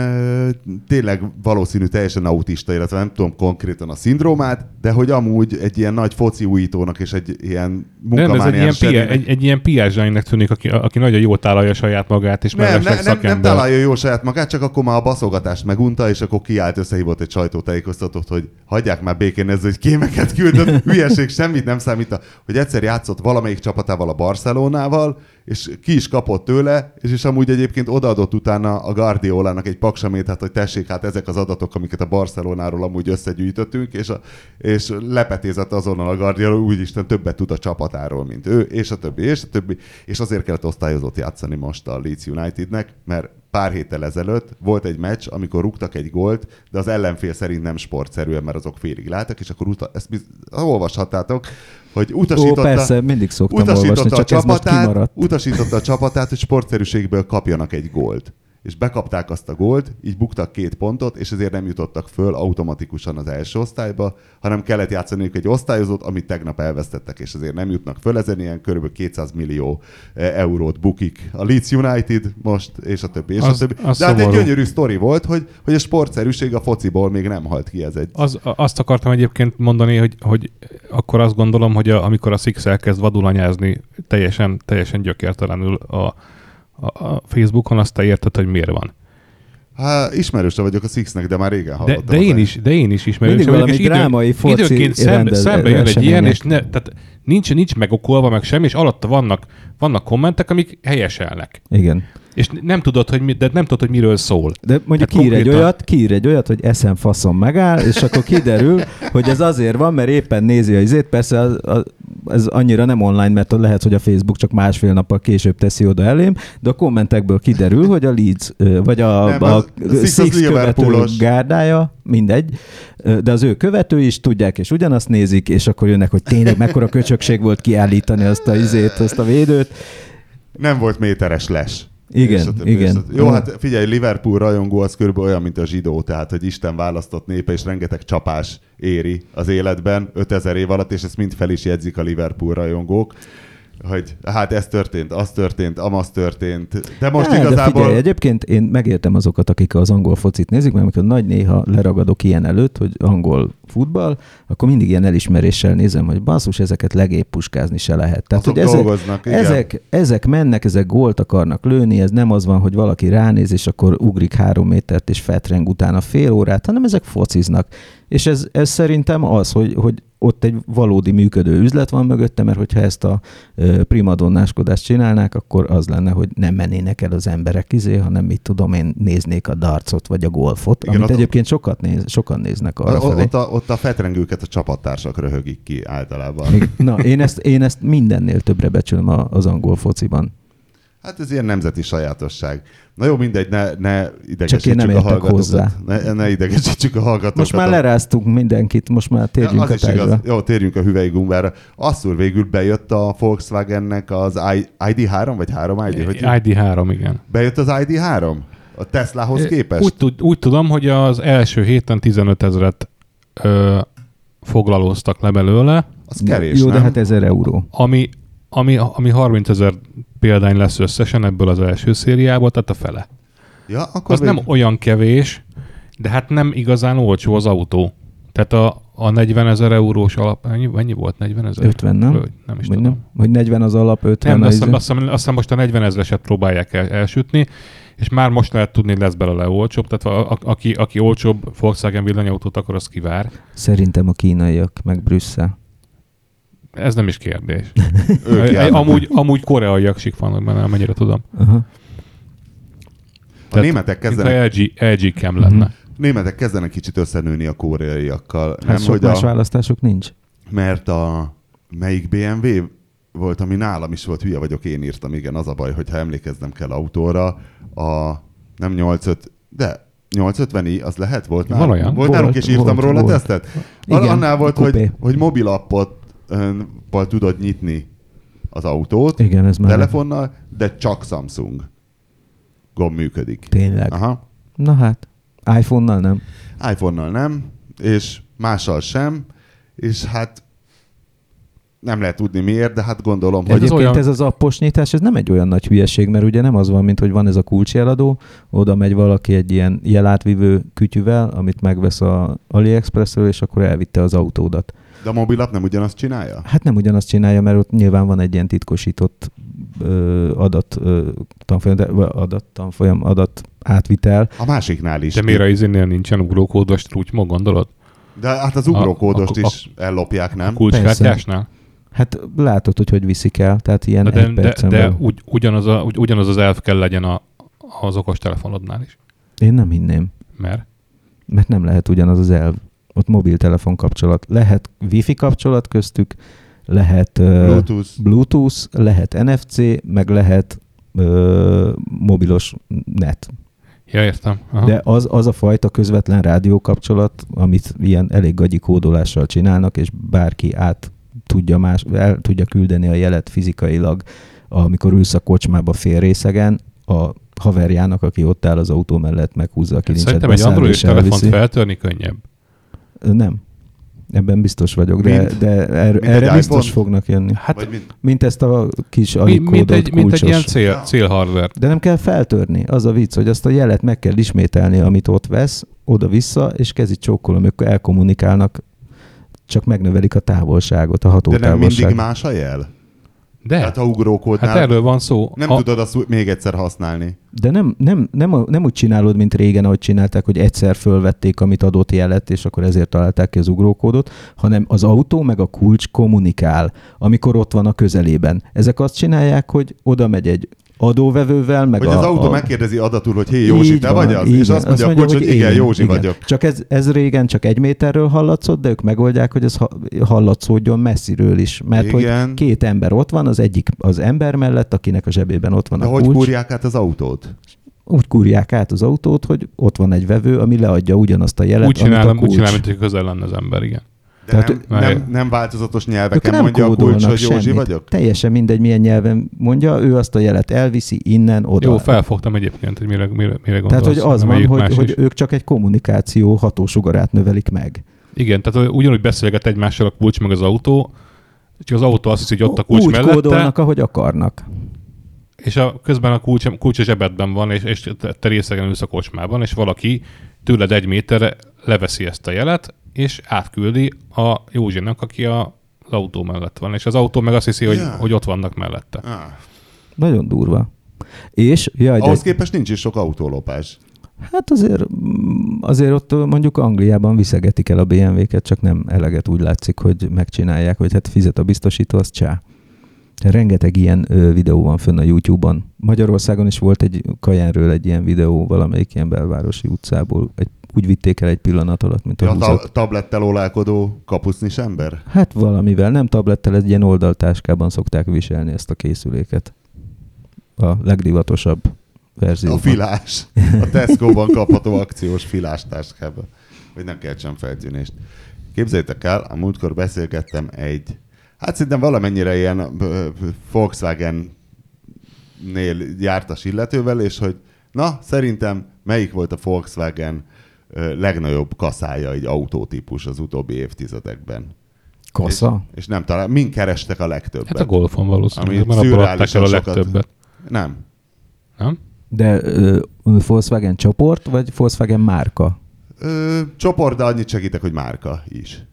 [0.87, 5.93] tényleg valószínű teljesen autista, illetve nem tudom konkrétan a szindrómát, de hogy amúgy egy ilyen
[5.93, 9.61] nagy foci újítónak és egy ilyen Nem, ez egy ilyen, munkamániás pia, egy, egy ilyen
[9.61, 13.77] piázsánynak tűnik, aki, aki nagyon jól tálalja saját magát, és nem, mellesleg nem, nem, találja
[13.77, 18.27] jól saját magát, csak akkor már a baszogatást megunta, és akkor kiállt, összehívott egy sajtótájékoztatót,
[18.27, 23.19] hogy hagyják már békén ez, hogy kémeket küldött, hülyeség, semmit nem számít, hogy egyszer játszott
[23.19, 28.77] valamelyik csapatával a Barcelonával, és ki is kapott tőle, és is amúgy egyébként odaadott utána
[28.77, 33.09] a Guardiolának egy paksamét, hát hogy tessék, hát ezek az adatok, amiket a Barcelonáról amúgy
[33.09, 34.21] összegyűjtöttünk, és, a,
[34.57, 39.23] és lepetézett azonnal a Guardiola, úgyisten többet tud a csapatáról, mint ő, és a többi,
[39.23, 44.05] és a többi, és azért kellett osztályozott játszani most a Leeds Unitednek, mert pár héttel
[44.05, 48.57] ezelőtt volt egy meccs, amikor rúgtak egy gólt, de az ellenfél szerint nem sportszerűen, mert
[48.57, 51.45] azok félig láttak, és akkor uta- ezt biz- olvashattátok,
[51.93, 55.81] hogy Ó, utasította, persze, mindig szoktam olvasni, utasította a, csak ez most csapatát, utasította a
[55.81, 58.33] csapatát, hogy sportszerűségből kapjanak egy gólt.
[58.61, 63.17] És bekapták azt a gólt, így buktak két pontot, és ezért nem jutottak föl automatikusan
[63.17, 67.97] az első osztályba, hanem kellett játszaniuk egy osztályozót, amit tegnap elvesztettek, és ezért nem jutnak
[68.01, 68.17] föl.
[68.17, 68.91] Ezen ilyen kb.
[68.91, 69.81] 200 millió
[70.13, 73.81] eh, eurót bukik a Leeds United most, és a többi, és Az- a többi.
[73.83, 77.43] az De hát egy gyönyörű sztori volt, hogy, hogy a sportszerűség a fociból még nem
[77.45, 80.51] halt ki, ez egy Az, azt akartam egyébként mondani, hogy, hogy
[80.89, 86.13] akkor azt gondolom, hogy a, amikor a Six elkezd vadulanyázni teljesen, teljesen gyökértelenül a,
[86.79, 88.93] a, Facebookon, azt te érted, hogy miért van.
[89.75, 92.05] Hát ismerőse vagyok a Sixnek, de már régen De, hallottam.
[92.05, 94.95] de, az én is, de én is ismerős Mindig vagyok, valami és drámai foci időnként
[94.95, 96.91] szembe, szembe jön egy ilyen, és ne, tehát
[97.23, 99.45] nincs, nincs megokolva meg semmi, és alatta vannak,
[99.79, 101.61] vannak kommentek, amik helyeselnek.
[101.69, 102.03] Igen.
[102.33, 104.51] És nem tudod, hogy, mi, de nem tudod, hogy miről szól.
[104.61, 108.03] De mondjuk Hát kiír egy konkrétan- olyat, kiír egy olyat, hogy eszem faszom megáll, és
[108.03, 111.05] akkor kiderül, hogy ez azért van, mert éppen nézi a izét.
[111.05, 111.83] Persze az, az,
[112.25, 116.03] ez annyira nem online, mert lehet, hogy a Facebook csak másfél nappal később teszi oda
[116.03, 118.51] elém, de a kommentekből kiderül, hogy a Leeds,
[118.83, 119.65] vagy a, Nem, a, a
[120.05, 122.49] Six követő gárdája, mindegy,
[123.23, 126.87] de az ő követői is tudják, és ugyanazt nézik, és akkor jönnek, hogy tényleg mekkora
[126.87, 129.71] köcsökség volt kiállítani azt a izét, azt a védőt.
[130.59, 131.85] Nem volt méteres les.
[132.11, 133.05] Igen, többi, igen.
[133.13, 137.25] Jó, hát figyelj, Liverpool rajongó az körülbelül olyan, mint a zsidó, tehát, hogy Isten választott
[137.25, 141.65] népe, és rengeteg csapás éri az életben 5000 év alatt, és ezt mind fel is
[141.65, 143.13] jegyzik a Liverpool rajongók
[143.87, 146.97] hogy hát ez történt, az történt, amaz történt.
[146.99, 147.81] De most De igazából...
[147.81, 152.23] figyelj, egyébként én megértem azokat, akik az angol focit nézik, mert amikor nagy néha leragadok
[152.23, 154.17] ilyen előtt, hogy angol futball,
[154.47, 158.27] akkor mindig ilyen elismeréssel nézem, hogy basszus, ezeket legébb puskázni se lehet.
[158.27, 159.39] Tehát, Azok hogy ezek, igen.
[159.39, 163.67] ezek, ezek mennek, ezek gólt akarnak lőni, ez nem az van, hogy valaki ránéz, és
[163.67, 167.67] akkor ugrik három métert, és fetreng utána fél órát, hanem ezek fociznak.
[168.07, 172.57] És ez, ez szerintem az, hogy, hogy ott egy valódi működő üzlet van mögötte, mert
[172.57, 173.19] hogyha ezt a
[173.87, 178.73] primadonnáskodást csinálnák, akkor az lenne, hogy nem mennének el az emberek izé, hanem mit tudom
[178.73, 182.79] én, néznék a darcot vagy a golfot, Igen, amit ott- egyébként sokat néz, sokan néznek
[182.79, 183.21] arra O- felé.
[183.21, 186.47] ott, a, ott a fetrengőket a csapattársak röhögik ki általában.
[186.77, 190.33] Na, én ezt, én ezt mindennél többre becsülöm az angol fociban.
[191.03, 192.61] Hát ez ilyen nemzeti sajátosság.
[192.95, 195.31] Na jó, mindegy, ne, ne idegesítsük Csak én nem a hallgatókat.
[195.31, 195.71] hozzá.
[195.85, 197.35] Ne, ne idegesítsük a hallgatókat.
[197.35, 200.19] Most már leráztunk mindenkit, most már térjünk ja, az a is igaz.
[200.23, 201.53] Jó, térjünk a hüvelygumbára.
[201.75, 206.05] Asszur végül bejött a Volkswagennek az I- ID3, vagy 3 ID?
[206.05, 207.19] Hogy ID3, igen.
[207.31, 208.35] bejött az ID3?
[208.75, 209.83] A Teslahoz képest?
[209.83, 212.89] Úgy, tud, úgy tudom, hogy az első héten 15 ezeret
[213.41, 213.79] ö,
[214.41, 216.75] foglalóztak le belőle, Az kevés, Jó, nem?
[216.75, 217.67] de hát ezer euró.
[217.71, 218.09] ami,
[218.49, 219.73] ami, ami 30 ezer
[220.21, 223.07] példány lesz összesen ebből az első szériából, tehát a fele.
[223.67, 225.43] Ja, akkor Az nem végül- olyan kevés,
[225.97, 227.93] de hát nem igazán olcsó az autó.
[228.31, 231.65] Tehát a, a 40 ezer eurós alap, mennyi, mennyi volt 40 ezer?
[231.65, 232.11] 50, nem?
[232.45, 232.83] Nem is Vagy tudom.
[232.83, 232.97] nem?
[233.17, 234.65] Hogy 40 az alap, 50 Nem, de a azt izé.
[234.71, 237.47] hiszem, azt, hiszem, azt hiszem most a 40 ezereset próbálják el, elsütni,
[237.95, 242.03] és már most lehet tudni, lesz belőle olcsóbb, tehát a, a, aki, aki olcsóbb Volkswagen
[242.03, 243.31] villanyautót akar, az kivár.
[243.53, 245.59] Szerintem a kínaiak, meg Brüsszel.
[246.71, 247.71] Ez nem is kérdés.
[248.27, 251.23] Ők amúgy, amúgy koreaiak sik vannak benne, amennyire tudom.
[251.37, 251.65] Aha.
[253.51, 255.65] A németek kezdenek, LG, LG Cam lenne.
[255.65, 255.73] Mhm.
[255.97, 258.49] németek kezdenek kicsit összenőni a koreaiakkal.
[258.49, 260.09] Hát nem, sok hogy más a, választásuk nincs.
[260.49, 261.33] mert a
[261.69, 262.47] melyik BMW
[263.11, 266.51] volt, ami nálam is volt, hülye vagyok, én írtam, igen, az a baj, hogyha emlékeznem
[266.51, 267.27] kell autóra,
[267.75, 268.13] a
[268.55, 271.25] nem 85, de 850i, az lehet?
[271.25, 271.73] Volt Van nálunk?
[271.73, 271.93] olyan?
[271.93, 273.13] Volt Volt, nálunk, és írtam volt, róla volt.
[273.13, 273.47] tesztet?
[273.85, 276.00] Igen, Annál volt, hogy, hogy mobilappot
[277.07, 277.87] tudod nyitni
[278.49, 281.63] az autót, Igen, ez már telefonnal, de csak Samsung
[282.73, 283.39] gomb működik.
[283.49, 283.93] tényleg.
[283.93, 284.27] Aha.
[284.55, 285.07] Na hát,
[285.57, 286.21] iPhone-nal nem.
[286.71, 287.43] iPhone-nal nem,
[287.83, 289.25] és mással sem,
[289.75, 290.43] és hát
[291.79, 294.99] nem lehet tudni miért, de hát gondolom, hogy Egyébként olyan- ez az appos nyitás, ez
[294.99, 297.43] nem egy olyan nagy hülyeség, mert ugye nem az van, mint hogy van ez a
[297.43, 304.01] kulcsjeladó, oda megy valaki egy ilyen jelátvivő kütyüvel, amit megvesz a AliExpressről, és akkor elvitte
[304.01, 304.73] az autódat.
[305.03, 306.41] De a mobilap nem ugyanazt csinálja?
[306.43, 309.31] Hát nem ugyanazt csinálja, mert ott nyilván van egy ilyen titkosított
[309.79, 311.09] ö, adat, ö,
[311.45, 314.29] tanfolyam, de, adat, tanfolyam, adat átvitel.
[314.37, 315.13] A másiknál is.
[315.13, 317.67] De miért a izénél nincsen ugrókódos trúgymog, gondolod?
[318.13, 320.53] De hát az ugrókódost A- a- is ellopják, nem?
[320.53, 321.47] Kulcskártyásnál?
[321.91, 325.65] Hát látod, hogy hogy viszik el, tehát ilyen Na egy De, de, de ugy, ugyanaz,
[325.65, 327.21] a, ugy, ugyanaz az elv kell legyen a,
[327.81, 328.97] az okos telefonodnál is.
[329.37, 330.07] Én nem hinném.
[330.37, 330.65] Mert
[331.25, 332.55] mert nem lehet ugyanaz az elv.
[332.93, 334.25] Ott mobiltelefon kapcsolat.
[334.29, 336.15] Lehet wifi kapcsolat köztük,
[336.65, 337.89] lehet Bluetooth.
[338.03, 340.59] Bluetooth, lehet NFC, meg lehet
[340.93, 342.53] uh, mobilos
[342.85, 343.29] net.
[343.85, 344.39] Ja, értem.
[344.51, 344.65] Aha.
[344.65, 349.89] De az, az a fajta közvetlen rádió kapcsolat, amit ilyen elég gagyi kódolással csinálnak, és
[350.09, 350.91] bárki át
[351.25, 354.01] tudja, más, el tudja küldeni a jelet fizikailag,
[354.47, 357.09] amikor ülsz a kocsmába fél részegen, a
[357.41, 361.29] haverjának, aki ott áll az autó mellett, meghúzza a kilincset, Szerintem egy android telefont elviszi.
[361.29, 362.15] feltörni könnyebb.
[363.01, 363.35] Nem.
[364.13, 365.37] Ebben biztos vagyok, de, Mint?
[365.37, 366.83] de er, Mint erre biztos iPhone?
[366.85, 367.31] fognak jönni.
[367.35, 367.95] Hát Vagy mint?
[368.01, 370.21] Mint ezt a kis alig mint, egy, mint egy kulcsos.
[370.21, 371.49] ilyen cél, célhardware.
[371.59, 372.63] De nem kell feltörni.
[372.67, 376.73] Az a vicc, hogy azt a jelet meg kell ismételni, amit ott vesz, oda-vissza, és
[376.73, 378.63] kezi csókolom, ők elkommunikálnak,
[379.45, 381.95] csak megnövelik a távolságot, a De nem mindig hatótávolságot.
[381.95, 382.67] más a jel?
[383.43, 385.31] De, Hát ha ugrókódnál, hát erről van szó.
[385.35, 387.17] nem Ha- tudod azt még egyszer használni.
[387.31, 391.39] De nem, nem, nem, a- nem úgy csinálod, mint régen, ahogy csinálták, hogy egyszer fölvették,
[391.39, 395.45] amit adott jelet, és akkor ezért találták ki az ugrókódot, hanem az autó meg a
[395.45, 398.43] kulcs kommunikál, amikor ott van a közelében.
[398.53, 400.47] Ezek azt csinálják, hogy oda megy egy
[400.83, 402.29] adóvevővel, meg Hogy a, az autó a...
[402.29, 404.27] megkérdezi adatul, hogy hé Józsi, Így te van, vagy az?
[404.27, 404.57] így És van.
[404.57, 405.95] azt mondja a kulcs, hogy igen, Józsi igen.
[405.95, 406.17] vagyok.
[406.25, 409.69] Csak ez, ez régen csak egy méterről hallatszott, de ők megoldják, hogy ez ha-
[410.03, 411.61] hallatszódjon messziről is.
[411.65, 412.35] Mert hogy Igen.
[412.35, 415.85] két ember ott van, az egyik az ember mellett, akinek a zsebében ott van De
[415.85, 416.15] a hogy kulcs.
[416.17, 417.35] kúrják át az autót?
[417.83, 421.67] Úgy kúrják át az autót, hogy ott van egy vevő, ami leadja ugyanazt a jelet,
[421.67, 422.31] Úgy amit a úgy kulcs.
[422.31, 423.81] csinál, mint hogy közel lenne az ember, igen.
[424.25, 427.53] De Tehát, nem, nem, nem változatos nyelveken nem mondja a kulcs, hogy Józsi semmit.
[427.53, 427.89] vagyok?
[427.89, 431.69] Teljesen mindegy, milyen nyelven mondja, ő azt a jelet elviszi innen, oda.
[431.69, 433.83] Jó, felfogtam egyébként, hogy mire, mire, mire gondolsz.
[433.83, 434.97] Tehát, hogy az nem van, hogy, hogy is.
[434.97, 437.83] ők csak egy kommunikáció hatósugarát növelik meg.
[438.13, 440.93] Igen, tehát ugyanúgy beszélget egymással a kulcs meg az autó,
[441.63, 444.43] csak az autó azt hiszi, hogy ott a kulcs Úgy mellette, kódolnak, ahogy akarnak.
[445.37, 448.81] és a, közben a kulcs, kulcs a zsebedben van, és, és te, te részegen ülsz
[448.81, 450.01] a kocsmában, és valaki
[450.43, 456.23] tőled egy méterre leveszi ezt a jelet, és átküldi a Józsinak, aki a, az autó
[456.23, 456.73] mellett van.
[456.73, 457.95] És az autó meg azt hiszi, hogy, Ja.
[457.99, 458.99] hogy ott vannak mellette.
[459.03, 459.11] Ah.
[459.95, 460.69] Nagyon durva.
[461.31, 463.77] És, jaj, de, Ahhoz képest nincs is sok autólopás.
[464.31, 469.39] hát azért, mm, azért ott mondjuk Angliában viszegetik el a BMW-ket, csak nem eleget úgy
[469.41, 472.41] látszik, hogy megcsinálják, hogy hát fizet a biztosító, az csá.
[473.23, 475.63] Rengeteg ilyen ö, videó van fönn a YouTube-on.
[475.75, 480.31] Magyarországon is volt egy Kajenről egy ilyen videó valamelyik ilyen belvárosi utcából.
[480.35, 482.61] Egy, úgy vitték el egy pillanat alatt, mint a A húzat.
[482.61, 485.01] ta- tablettel olálkodó kapusznis ember?
[485.07, 489.53] Hát valamivel, nem tablettel, egy ilyen oldaltáskában szokták viselni ezt a készüléket.
[490.55, 491.61] A legdivatosabb
[492.13, 492.53] verzió.
[492.53, 493.25] A filás.
[493.61, 496.27] A Tesco-ban kapható akciós filás táskában.
[496.73, 497.93] Hogy nem keltsem feltűnést.
[498.55, 500.97] Képzeljétek el, a múltkor beszélgettem egy,
[501.37, 502.77] hát szerintem valamennyire ilyen
[503.51, 504.31] Volkswagen
[505.53, 507.35] nél jártas illetővel, és hogy
[507.71, 510.23] na, szerintem melyik volt a Volkswagen
[510.75, 514.45] legnagyobb kaszája egy autótípus az utóbbi évtizedekben.
[515.11, 515.63] Kassa?
[515.71, 517.47] És, és nem talán, mind kerestek a legtöbbet.
[517.47, 520.07] Hát a golfon valószínűleg, mert abból adták el a sokat- legtöbbet.
[520.49, 520.77] Nem.
[521.57, 521.77] Nem?
[522.09, 525.59] De ö, Volkswagen csoport, vagy Volkswagen márka?
[525.99, 528.63] Ö, csoport, de annyit segítek, hogy márka is.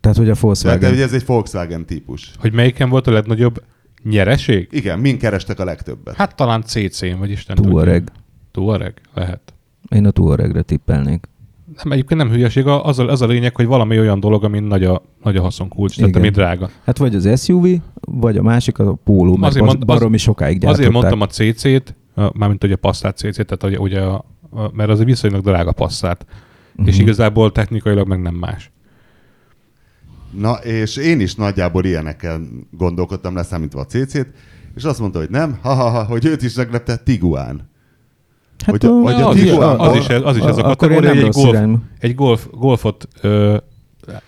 [0.00, 0.92] Tehát, hogy a De, de Volkswagen...
[0.92, 2.30] ugye ez egy Volkswagen típus.
[2.38, 3.62] Hogy melyiken volt a legnagyobb
[4.02, 4.68] nyereség?
[4.70, 6.14] Igen, mind kerestek a legtöbbet.
[6.14, 8.04] Hát talán CC-n, vagy Isten Touareg.
[8.04, 8.22] tudja.
[8.50, 9.00] Touareg?
[9.14, 9.53] Lehet.
[9.94, 11.28] Én a Touaregre tippelnék.
[11.82, 14.58] Nem, egyébként nem hülyeség, a- az a, az a lényeg, hogy valami olyan dolog, ami
[14.58, 16.70] nagy a, nagy a haszonkulcs, tehát ami drága.
[16.84, 17.66] Hát vagy az SUV,
[18.00, 20.92] vagy a másik a Polo, mert Azért az, mond- az- baromi sokáig gyártották.
[20.92, 21.94] Azért mondtam a CC-t,
[22.32, 25.72] mármint hogy a Passat CC-t, tehát ugye, ugye a, a, mert az egy viszonylag drága
[25.72, 26.26] Passat,
[26.72, 26.86] uh-huh.
[26.88, 27.02] és Mhm.
[27.02, 28.70] igazából technikailag meg nem más.
[30.38, 34.26] Na, és én is nagyjából ilyenekkel gondolkodtam, leszámítva a CC-t,
[34.76, 37.68] és azt mondta, hogy nem, ha-ha-ha, hogy őt is meglepte Tiguan.
[38.64, 41.08] Hát Hogy a- hogy a az, is, Tiguan- az, is, az is ez a kategória,
[41.08, 41.58] hogy egy golf,
[41.98, 43.56] egy golf, golfot ö,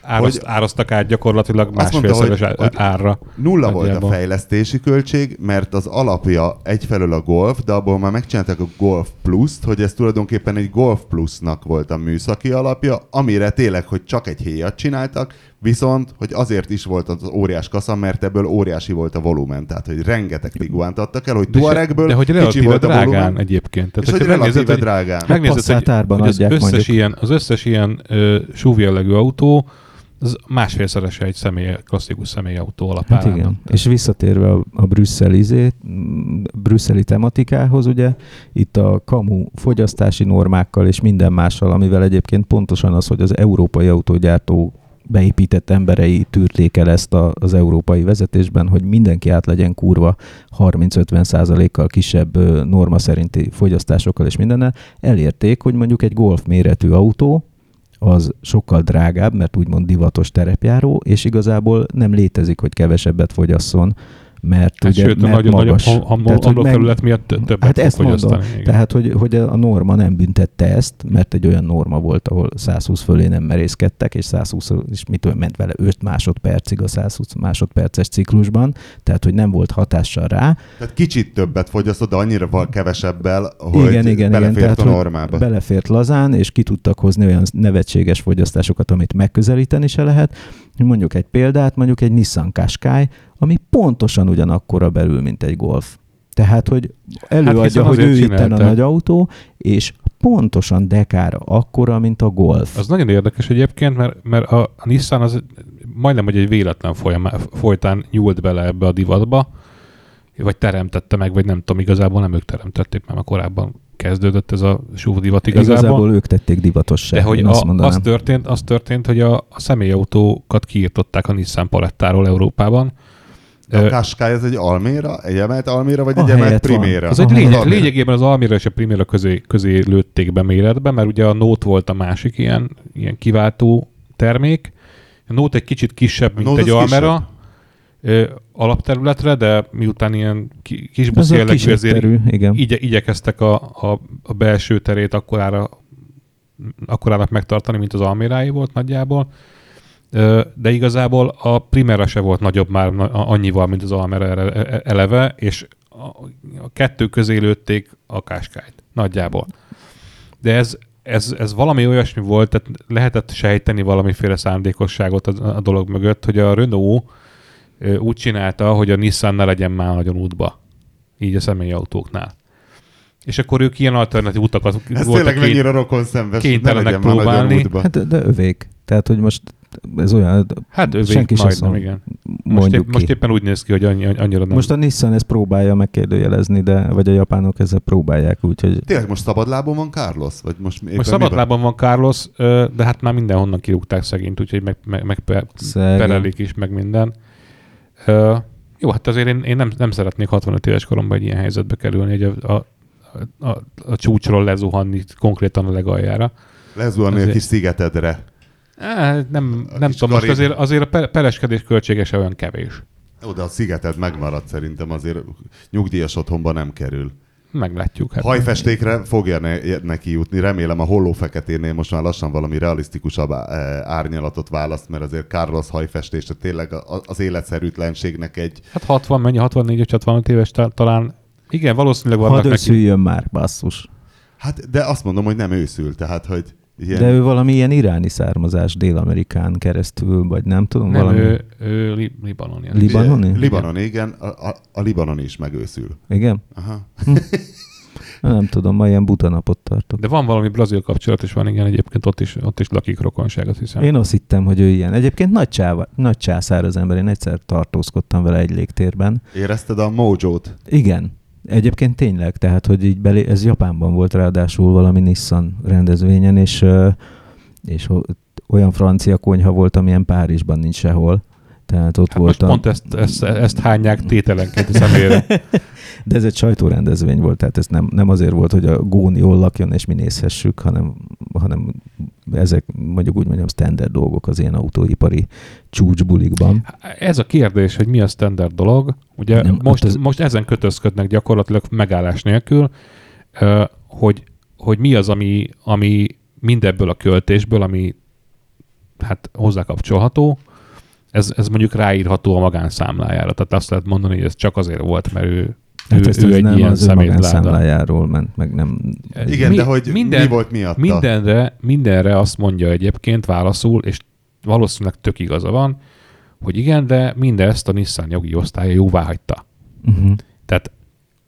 [0.02, 2.40] áraszt, Hogy- árasztak át gyakorlatilag másfélszeres
[2.74, 3.18] árra.
[3.34, 8.60] Nulla volt a fejlesztési költség, mert az alapja egyfelől a Golf, de abból már megcsinálták
[8.60, 13.86] a Golf Plus-t, hogy ez tulajdonképpen egy Golf Plus-nak volt a műszaki alapja, amire tényleg,
[13.86, 18.44] hogy csak egy héjat csináltak, viszont, hogy azért is volt az óriás kasza, mert ebből
[18.44, 22.60] óriási volt a volumen, tehát hogy rengeteg Tiguant adtak el, hogy Tuaregből de hogy kicsi
[22.60, 23.92] volt a drágán volumen, egyébként.
[23.92, 25.22] Tehát, és hogy relatíve hogy- drágán.
[25.28, 26.88] Megnézed, hogy, hogy az, összes mondjuk.
[26.88, 29.68] ilyen, az összes ilyen ö, SUV jellegű autó,
[30.18, 33.36] az másfélszerese egy személy, klasszikus személyautó Hát alapján.
[33.36, 33.60] igen.
[33.66, 35.70] És visszatérve a, a brüsszeli, izé,
[36.54, 38.14] brüsszeli tematikához, ugye,
[38.52, 43.86] itt a kamu fogyasztási normákkal és minden mással, amivel egyébként pontosan az, hogy az európai
[43.86, 44.72] autógyártó
[45.08, 50.16] beépített emberei tűrték el ezt a, az európai vezetésben, hogy mindenki át legyen kurva
[50.58, 52.36] 30-50 százalékkal kisebb
[52.68, 57.44] norma szerinti fogyasztásokkal és mindennel, elérték, hogy mondjuk egy golf méretű autó,
[57.98, 63.96] az sokkal drágább, mert úgymond divatos terepjáró, és igazából nem létezik, hogy kevesebbet fogyasszon,
[64.42, 65.84] mert Hát ugye sőt, mert nagyon magas.
[65.86, 68.40] nagyobb ham- Tehát, hogy meg- homlokterület miatt tö- többet Hát ezt mondom.
[68.52, 68.64] igen.
[68.64, 73.00] Tehát, hogy, hogy a norma nem büntette ezt, mert egy olyan norma volt, ahol 120
[73.02, 78.08] fölé nem merészkedtek, és 120 és mit tudom, ment vele 5 másodpercig a 120 másodperces
[78.08, 80.56] ciklusban, tehát, hogy nem volt hatással rá.
[80.78, 84.70] Tehát kicsit többet fogyasztott, de annyira val kevesebbel, hogy igen, igen, belefért igen.
[84.76, 85.38] a hogy normába.
[85.38, 90.34] belefért lazán, és ki tudtak hozni olyan nevetséges fogyasztásokat, amit megközelíteni se lehet.
[90.84, 93.08] Mondjuk egy példát, mondjuk egy Nissan Qashqai,
[93.38, 95.96] ami pontosan ugyanakkora belül, mint egy Golf.
[96.32, 96.94] Tehát, hogy
[97.28, 102.78] előadja, hiszen hogy ő itten a nagy autó, és pontosan dekára akkora, mint a Golf.
[102.78, 105.42] Az nagyon érdekes egyébként, mert, mert a, Nissan az
[105.94, 109.48] majdnem, hogy egy véletlen folyamá, folytán nyúlt bele ebbe a divatba,
[110.36, 114.60] vagy teremtette meg, vagy nem tudom, igazából nem ők teremtették, mert már korábban kezdődött ez
[114.60, 115.74] a SUV divat igazából.
[115.74, 117.16] Igazából ők tették divatossá.
[117.16, 117.90] De hogy a, azt mondanám.
[117.90, 122.92] az, történt, az történt, hogy a, a személyautókat kiírtották a Nissan palettáról Európában,
[123.70, 126.60] A Ö, Qashqai ez egy Alméra, egy emelt Alméra, vagy A egy emelt.
[126.60, 127.08] Primera?
[127.08, 127.76] Az egy lényeg, Alméra.
[127.76, 131.66] lényegében az Almira és a Primera közé, közé lőtték be méretbe, mert ugye a Note
[131.66, 134.72] volt a másik ilyen, ilyen kiváltó termék.
[135.28, 137.28] A Note egy kicsit kisebb, mint Note egy Almera
[138.52, 142.54] alapterületre, de miután ilyen ki- kis busz a jellegű, ezért igen.
[142.54, 145.68] igye, igyekeztek a, a, a belső terét akkorára,
[146.86, 149.28] akkorának megtartani, mint az Almérái volt nagyjából.
[150.54, 155.34] De igazából a Primera se volt nagyobb már annyival, mint az Almera ere- e- eleve,
[155.36, 159.46] és a, kettő közé lőtték a Qashqai-t nagyjából.
[160.40, 165.88] De ez, ez, ez valami olyasmi volt, tehát lehetett sejteni valamiféle szándékosságot a, a dolog
[165.88, 167.04] mögött, hogy a Renault
[167.98, 170.60] úgy csinálta, hogy a Nissan ne legyen már nagyon útba.
[171.18, 172.34] Így a személyautóknál.
[173.26, 177.64] És akkor ők ilyen alternatív utakat Ez voltak tényleg mennyire rokon szembes, kénytelenek próbálni.
[177.72, 178.68] Hát de, de övék.
[178.84, 179.42] Tehát, hogy most
[179.96, 182.02] ez olyan, Hát ő senki majdnem, igen.
[182.22, 184.54] Most, mondjuk épp, most éppen úgy néz ki, hogy annyi, annyira nem.
[184.54, 189.22] Most a Nissan ezt próbálja megkérdőjelezni, de vagy a japánok ezzel próbálják, úgyhogy Tényleg most
[189.22, 190.34] szabadlábon van Carlos?
[190.42, 192.26] Vagy most éppen most szabadlában van Carlos,
[192.76, 195.98] de hát már mindenhonnan kirúgták szegényt, úgyhogy meg, meg, meg pe- Szegény.
[195.98, 197.14] perelik is, meg minden.
[198.78, 202.10] Jó, hát azért én, én nem, nem szeretnék 65 éves koromban egy ilyen helyzetbe kerülni,
[202.18, 202.66] hogy a, a,
[203.38, 206.32] a, a, a csúcsról lezuhanni konkrétan a legaljára.
[206.74, 208.24] Lezuhanni a Azért- kis szigetedre.
[209.30, 212.82] Nem, A nem tudom, most azért, azért a pe- pereskedés költsége se olyan kevés.
[213.24, 215.18] Oda a szigeted megmarad szerintem, azért
[215.70, 217.12] nyugdíjas otthonba nem kerül.
[217.50, 218.12] Meglátjuk.
[218.12, 218.24] Hát.
[218.24, 223.36] Hajfestékre fogja ne, neki jutni, remélem a holló feketénél most már lassan valami realisztikusabb eh,
[223.90, 228.60] árnyalatot választ, mert azért Carlos hajfestése tényleg a- az életszerűtlenségnek egy...
[228.72, 231.14] Hát 60, mennyi, 64 vagy 65 éves ta- talán.
[231.50, 232.54] Igen, valószínűleg vannak hadd neki.
[232.54, 233.88] összüljön már, basszus.
[234.36, 236.44] Hát, de azt mondom, hogy nem őszül, tehát, hogy
[236.78, 237.00] ilyen...
[237.00, 241.18] De ő valami ilyen iráni származás Dél-Amerikán keresztül, vagy nem tudom, Nem, valami...
[241.18, 242.68] ő, ő li, libanoni.
[242.72, 243.38] Li- Libanoni?
[243.38, 244.10] Libanon, igen.
[244.10, 245.88] A, a, a libanoni is megőszül.
[246.08, 246.42] Igen?
[246.54, 246.86] Aha.
[248.20, 250.00] Nem tudom, ma ilyen buta napot tartok.
[250.00, 253.48] De van valami brazil kapcsolat, és van igen, egyébként ott is, ott is lakik rokonság,
[253.48, 253.82] azt hiszem.
[253.82, 254.92] Én azt hittem, hogy ő ilyen.
[254.92, 259.22] Egyébként nagy, csáva, nagy császár az ember, én egyszer tartózkodtam vele egy légtérben.
[259.34, 260.56] Érezted a mojo-t?
[260.66, 261.12] Igen,
[261.46, 266.64] egyébként tényleg, tehát, hogy így belé, ez Japánban volt ráadásul valami Nissan rendezvényen, és,
[267.66, 267.88] és
[268.48, 271.22] olyan francia konyha volt, amilyen Párizsban nincs sehol.
[271.66, 272.48] Tehát ott Hát most voltam.
[272.48, 275.26] pont ezt, ezt, ezt hányják tételenként személyre.
[276.04, 279.36] De ez egy sajtórendezvény volt, tehát ez nem, nem azért volt, hogy a Gón jól
[279.38, 280.94] lakjon és mi nézhessük, hanem,
[281.38, 281.74] hanem
[282.32, 285.26] ezek mondjuk úgy mondjam standard dolgok az ilyen autóipari
[285.70, 286.66] csúcsbulikban.
[286.98, 290.20] Ez a kérdés, hogy mi a standard dolog, ugye Nem, nem, most, hát ez- most
[290.20, 292.70] ezen kötözködnek gyakorlatilag megállás nélkül,
[293.88, 294.22] hogy,
[294.56, 296.06] hogy mi az, ami, ami
[296.40, 297.94] mindebből a költésből, ami
[298.98, 300.38] hát hozzákapcsolható,
[301.10, 303.32] ez, ez mondjuk ráírható a magánszámlájára.
[303.32, 305.56] Tehát azt lehet mondani, hogy ez csak azért volt, mert ő,
[305.88, 306.94] Hát ő, ezt ő ez egy nem ilyen az ő
[308.06, 308.80] ment, meg nem...
[309.26, 310.80] Igen, de hogy minden, mi volt miatta?
[310.80, 313.98] Mindenre, mindenre azt mondja egyébként válaszul, és
[314.44, 315.76] valószínűleg tök igaza van,
[316.40, 319.46] hogy igen, de mindezt a Nissan jogi osztálya jóvá hagyta.
[319.84, 320.12] Uh-huh.
[320.46, 320.70] Tehát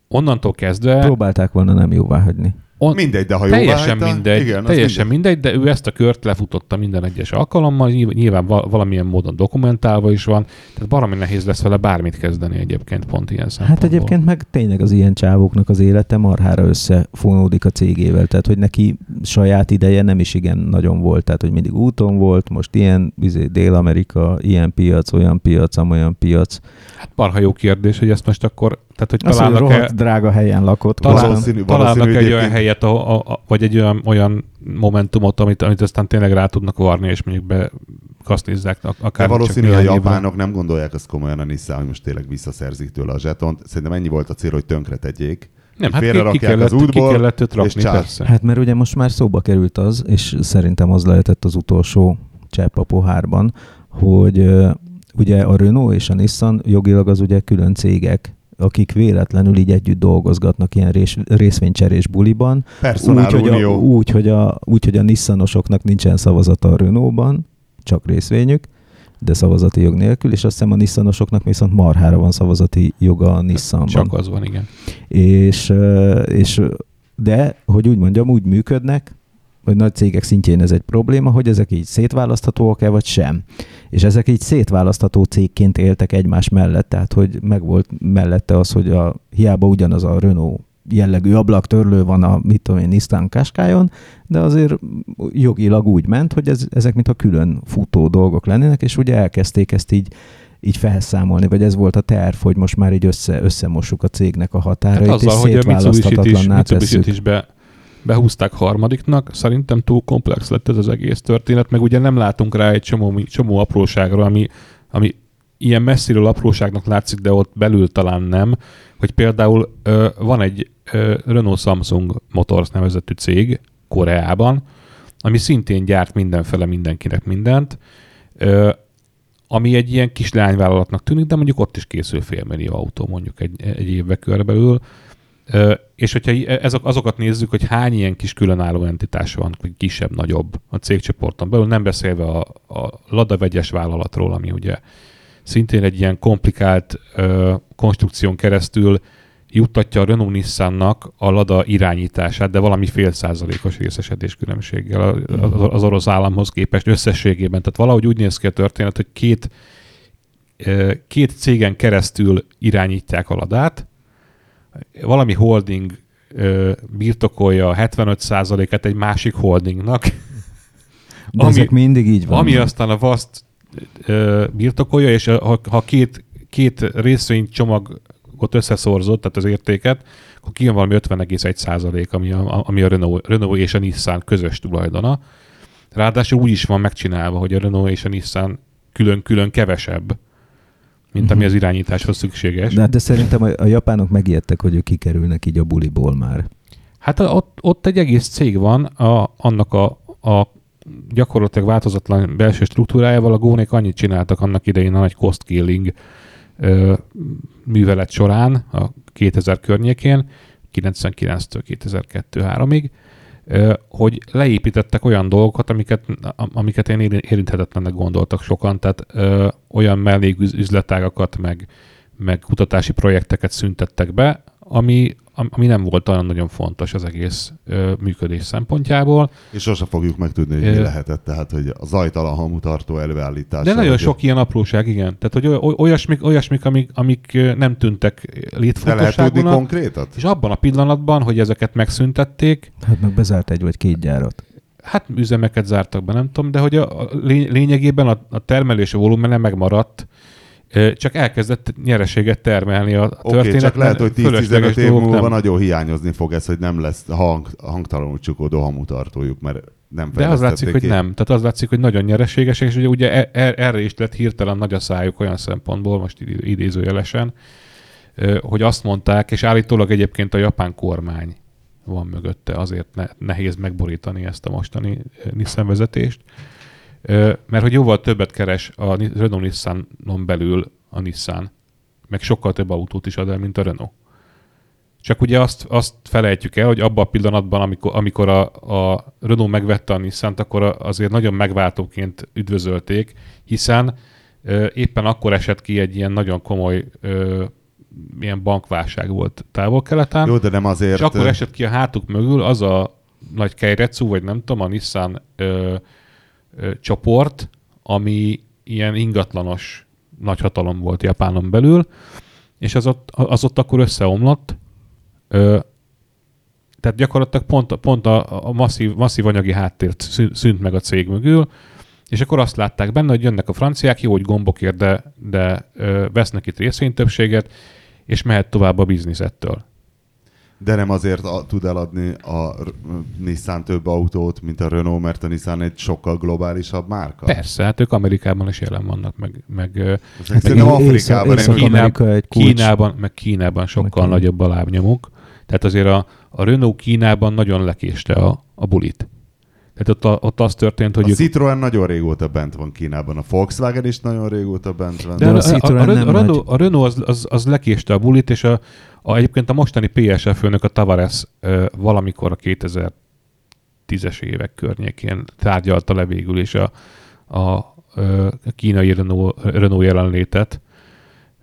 [0.08, 2.54] onnantól kezdve Próbálták volna nem jóvá hagyni.
[2.78, 5.40] On, Mindegy, de ha jóvá teljesen hagyta, mindegy, igen, teljesen mindegy.
[5.40, 10.12] de ő ezt a kört lefutotta minden egyes alkalommal, nyilván, nyilván val- valamilyen módon dokumentálva
[10.12, 13.88] is van, tehát valami nehéz lesz vele bármit kezdeni egyébként pont ilyen Hát szempontból.
[13.88, 18.96] egyébként meg tényleg az ilyen csávóknak az élete marhára összefonódik a cégével, tehát hogy neki
[19.22, 23.44] saját ideje nem is igen nagyon volt, tehát hogy mindig úton volt, most ilyen izé,
[23.46, 26.58] Dél-Amerika, ilyen piac, olyan piac, amolyan piac.
[26.96, 31.02] Hát marha jó kérdés, hogy ezt most akkor, tehát hogy találnak-e, drága helyen lakott.
[31.04, 31.28] voltam.
[31.28, 35.40] Valószínű- találnak valószínű egy olyan egyébként- helyet, a, a, a, vagy egy olyan, olyan momentumot,
[35.40, 37.70] amit, amit aztán tényleg rá tudnak varni, és mondjuk be
[38.24, 41.86] kasznizzák ak- De akár valószínű, hogy a japánok nem gondolják azt komolyan a Nissan, hogy
[41.86, 43.66] most tényleg visszaszerzik tőle a zsetont.
[43.66, 45.50] Szerintem ennyi volt a cél, hogy tönkre tegyék.
[45.76, 47.92] Nem, hát ki, ki, félrerakják kellett, az ki útból, kellett őt rakni, és csá.
[47.92, 48.26] persze.
[48.26, 52.18] Hát mert ugye most már szóba került az, és szerintem az lehetett az utolsó
[52.50, 53.54] csepp a pohárban,
[53.88, 54.54] hogy
[55.14, 59.98] ugye a Renault és a Nissan jogilag az ugye külön cégek, akik véletlenül így együtt
[59.98, 65.02] dolgozgatnak ilyen rés, részvénycserés buliban, Personál úgy, hogy a, úgy, hogy a, úgy, hogy a
[65.02, 67.46] Nissanosoknak nincsen szavazata a Renault-ban,
[67.82, 68.64] csak részvényük,
[69.18, 73.42] de szavazati jog nélkül, és azt hiszem a Nissanosoknak viszont marhára van szavazati joga a
[73.42, 73.88] Nissanban.
[73.88, 74.66] Csak az van, igen.
[75.08, 75.72] És,
[76.26, 76.60] és
[77.14, 79.17] de, hogy úgy mondjam, úgy működnek,
[79.68, 83.42] hogy nagy cégek szintjén ez egy probléma, hogy ezek így szétválaszthatóak-e, vagy sem.
[83.90, 89.14] És ezek így szétválasztható cégként éltek egymás mellett, tehát hogy megvolt mellette az, hogy a,
[89.30, 90.60] hiába ugyanaz a Renault
[90.90, 93.90] jellegű ablaktörlő van a, mit tudom én, Nissan Qashqai-on,
[94.26, 94.74] de azért
[95.32, 99.92] jogilag úgy ment, hogy ez, ezek mintha külön futó dolgok lennének, és ugye elkezdték ezt
[99.92, 100.08] így
[100.60, 104.54] így felszámolni, vagy ez volt a terv, hogy most már így össze, összemossuk a cégnek
[104.54, 107.46] a határait, Hát és azzal, hogy a Mitsubishi-t is, Mitsubishi-t is be,
[108.02, 112.70] behúzták harmadiknak, szerintem túl komplex lett ez az egész történet, meg ugye nem látunk rá
[112.70, 114.46] egy csomó, csomó apróságra, ami,
[114.90, 115.14] ami
[115.58, 118.54] ilyen messziről apróságnak látszik, de ott belül talán nem,
[118.98, 124.62] hogy például ö, van egy ö, Renault Samsung Motors nevezetű cég Koreában,
[125.18, 127.78] ami szintén gyárt mindenfele mindenkinek mindent,
[128.36, 128.70] ö,
[129.48, 133.62] ami egy ilyen kis lányvállalatnak tűnik, de mondjuk ott is készül félmillió autó mondjuk egy,
[133.62, 134.80] egy évbe körülbelül.
[135.94, 140.76] És hogyha ezok, azokat nézzük, hogy hány ilyen kis különálló entitás van, kisebb, nagyobb a
[140.76, 144.78] cégcsoporton belül, nem beszélve a, a Lada vegyes vállalatról, ami ugye
[145.42, 149.00] szintén egy ilyen komplikált ö, konstrukción keresztül
[149.50, 155.02] juttatja a Renault Nissannak a Lada irányítását, de valami fél százalékos részesedés különbséggel
[155.70, 157.62] az- orosz államhoz képest összességében.
[157.62, 159.50] Tehát valahogy úgy néz ki a történet, hogy két,
[161.08, 163.86] két cégen keresztül irányítják a Ladát,
[165.02, 165.92] valami holding
[166.28, 172.38] ö, birtokolja a 75%-et egy másik holdingnak, De ami- ezek mindig így van.
[172.38, 173.44] ami aztán a vaszt
[174.52, 180.02] birtokolja, és ha, ha két, két részvénycsomagot összeszorzott, tehát az értéket,
[180.40, 184.58] akkor kijön valami 50,1 százalék, ami a, ami a Renault, Renault és a Nissan közös
[184.58, 185.20] tulajdona.
[185.92, 188.58] Ráadásul úgy is van megcsinálva, hogy a Renault és a Nissan
[188.92, 190.16] külön-külön kevesebb,
[191.12, 191.48] mint ami Mhm.
[191.48, 192.74] az irányításhoz szükséges.
[192.74, 196.44] De, de szerintem a, a japánok megijedtek, hogy ők kikerülnek így a buliból már.
[196.98, 199.84] Hát ott, ott egy egész cég van, a, annak a,
[200.30, 200.46] a
[201.08, 203.32] gyakorlatilag változatlan belső struktúrájával.
[203.32, 205.92] A gónék annyit csináltak annak idején a nagy cost killing
[206.58, 206.94] ö,
[207.64, 210.28] művelet során, a 2000 környékén,
[210.74, 211.62] 99-től
[212.32, 212.86] 2002-3-ig, ö,
[213.88, 216.04] hogy leépítettek olyan dolgokat, amiket,
[216.36, 221.66] amiket én éri- érinthetetlennek gondoltak sokan, tehát ö, olyan melléküzletágakat, meg,
[222.16, 227.52] meg kutatási projekteket szüntettek be, ami, am- ami nem volt olyan nagyon fontos az egész
[227.66, 229.30] ö, működés szempontjából.
[229.50, 233.62] És sose fogjuk megtudni, hogy mi lehetett, tehát hogy a zajtalan hamutartó előállítása.
[233.64, 235.16] De nagyon sok ilyen apróság, igen.
[235.18, 240.08] Tehát, hogy oly- olyasmik, olyasmik amik, amik nem tűntek De lehet tudni létfontosságúnak, konkrétat?
[240.16, 244.42] és abban a pillanatban, hogy ezeket megszüntették, Hát meg bezárt egy vagy két gyárat.
[244.82, 248.92] hát üzemeket zártak be, nem tudom, de hogy a, a lény- lényegében a, a termelés
[248.92, 250.06] volumene megmaradt,
[250.94, 253.60] csak elkezdett nyereséget termelni a történet.
[253.60, 255.30] csak lehet, hogy mert fölösleges 10-15 év múlva nem.
[255.30, 259.58] nagyon hiányozni fog ez, hogy nem lesz hang, hangtalanul csukodó hamutartójuk, mert
[259.88, 260.86] nem De az látszik, fejlesztették hogy ki.
[260.86, 261.02] nem.
[261.14, 264.56] Tehát az látszik, hogy nagyon nyereségesek, és ugye, ugye e- e- erre is lett hirtelen
[264.58, 267.32] nagy a szájuk olyan szempontból, most id- idézőjelesen,
[268.40, 271.36] hogy azt mondták, és állítólag egyébként a japán kormány
[271.84, 274.98] van mögötte, azért ne, nehéz megborítani ezt a mostani
[275.32, 276.20] Nissan vezetést,
[277.46, 281.50] mert hogy jóval többet keres a Renault Nissanon belül a Nissan,
[282.08, 283.92] meg sokkal több autót is ad el, mint a Renault.
[285.00, 288.42] Csak ugye azt, azt felejtjük el, hogy abban a pillanatban, amikor, amikor a,
[288.92, 293.12] a Renault megvette a nissan akkor azért nagyon megváltóként üdvözölték,
[293.44, 293.94] hiszen
[294.42, 297.44] ö, éppen akkor esett ki egy ilyen nagyon komoly ö,
[298.20, 300.98] ilyen bankválság volt távol-keleten, Jó, de nem azért...
[300.98, 303.00] és akkor esett ki a hátuk mögül az a
[303.34, 305.76] nagy Keiretsu, vagy nem tudom, a Nissan ö,
[306.80, 307.48] csoport,
[307.82, 309.86] ami ilyen ingatlanos
[310.18, 311.86] nagyhatalom volt Japánon belül,
[312.58, 314.56] és az ott, az ott akkor összeomlott.
[315.28, 315.58] Ö,
[316.80, 321.08] tehát gyakorlatilag pont, pont a, a masszív, masszív anyagi háttért szű- szűnt meg a cég
[321.08, 321.48] mögül,
[322.08, 326.06] és akkor azt látták benne, hogy jönnek a franciák, jó, hogy gombokért, de, de ö,
[326.12, 327.52] vesznek itt részvénytöbbséget,
[328.04, 329.64] és mehet tovább a biznisz ettől.
[330.58, 332.54] De nem azért a, tud eladni a
[333.18, 337.26] Nissan több autót, mint a Renault, mert a Nissan egy sokkal globálisabb márka.
[337.26, 339.94] Persze, hát ők Amerikában is jelen vannak, meg, meg ö,
[340.28, 342.46] Meg Afrikában Észak- Észak-Amerika egy kulcs.
[342.54, 344.06] Kínában, meg Kínában sokkal Kína.
[344.06, 345.10] nagyobb a lábnyomuk.
[345.46, 349.08] Tehát azért a, a Renault Kínában nagyon lekéste a, a bulit.
[349.78, 353.16] Tehát ott, a, ott az történt, hogy A ők Citroen nagyon régóta bent van Kínában,
[353.16, 355.16] a Volkswagen is nagyon régóta bent van.
[355.16, 357.26] De De a a, a, a, Citroen a, nem a, Renault, a Renault az, az,
[357.30, 358.60] az lekéste a bulit, és a,
[359.02, 365.94] a, egyébként a mostani PSF főnök, a Tavares ö, valamikor a 2010-es évek környékén tárgyalta
[365.94, 366.70] le végül is a,
[367.38, 370.60] a, ö, a kínai Renault, Renault jelenlétet,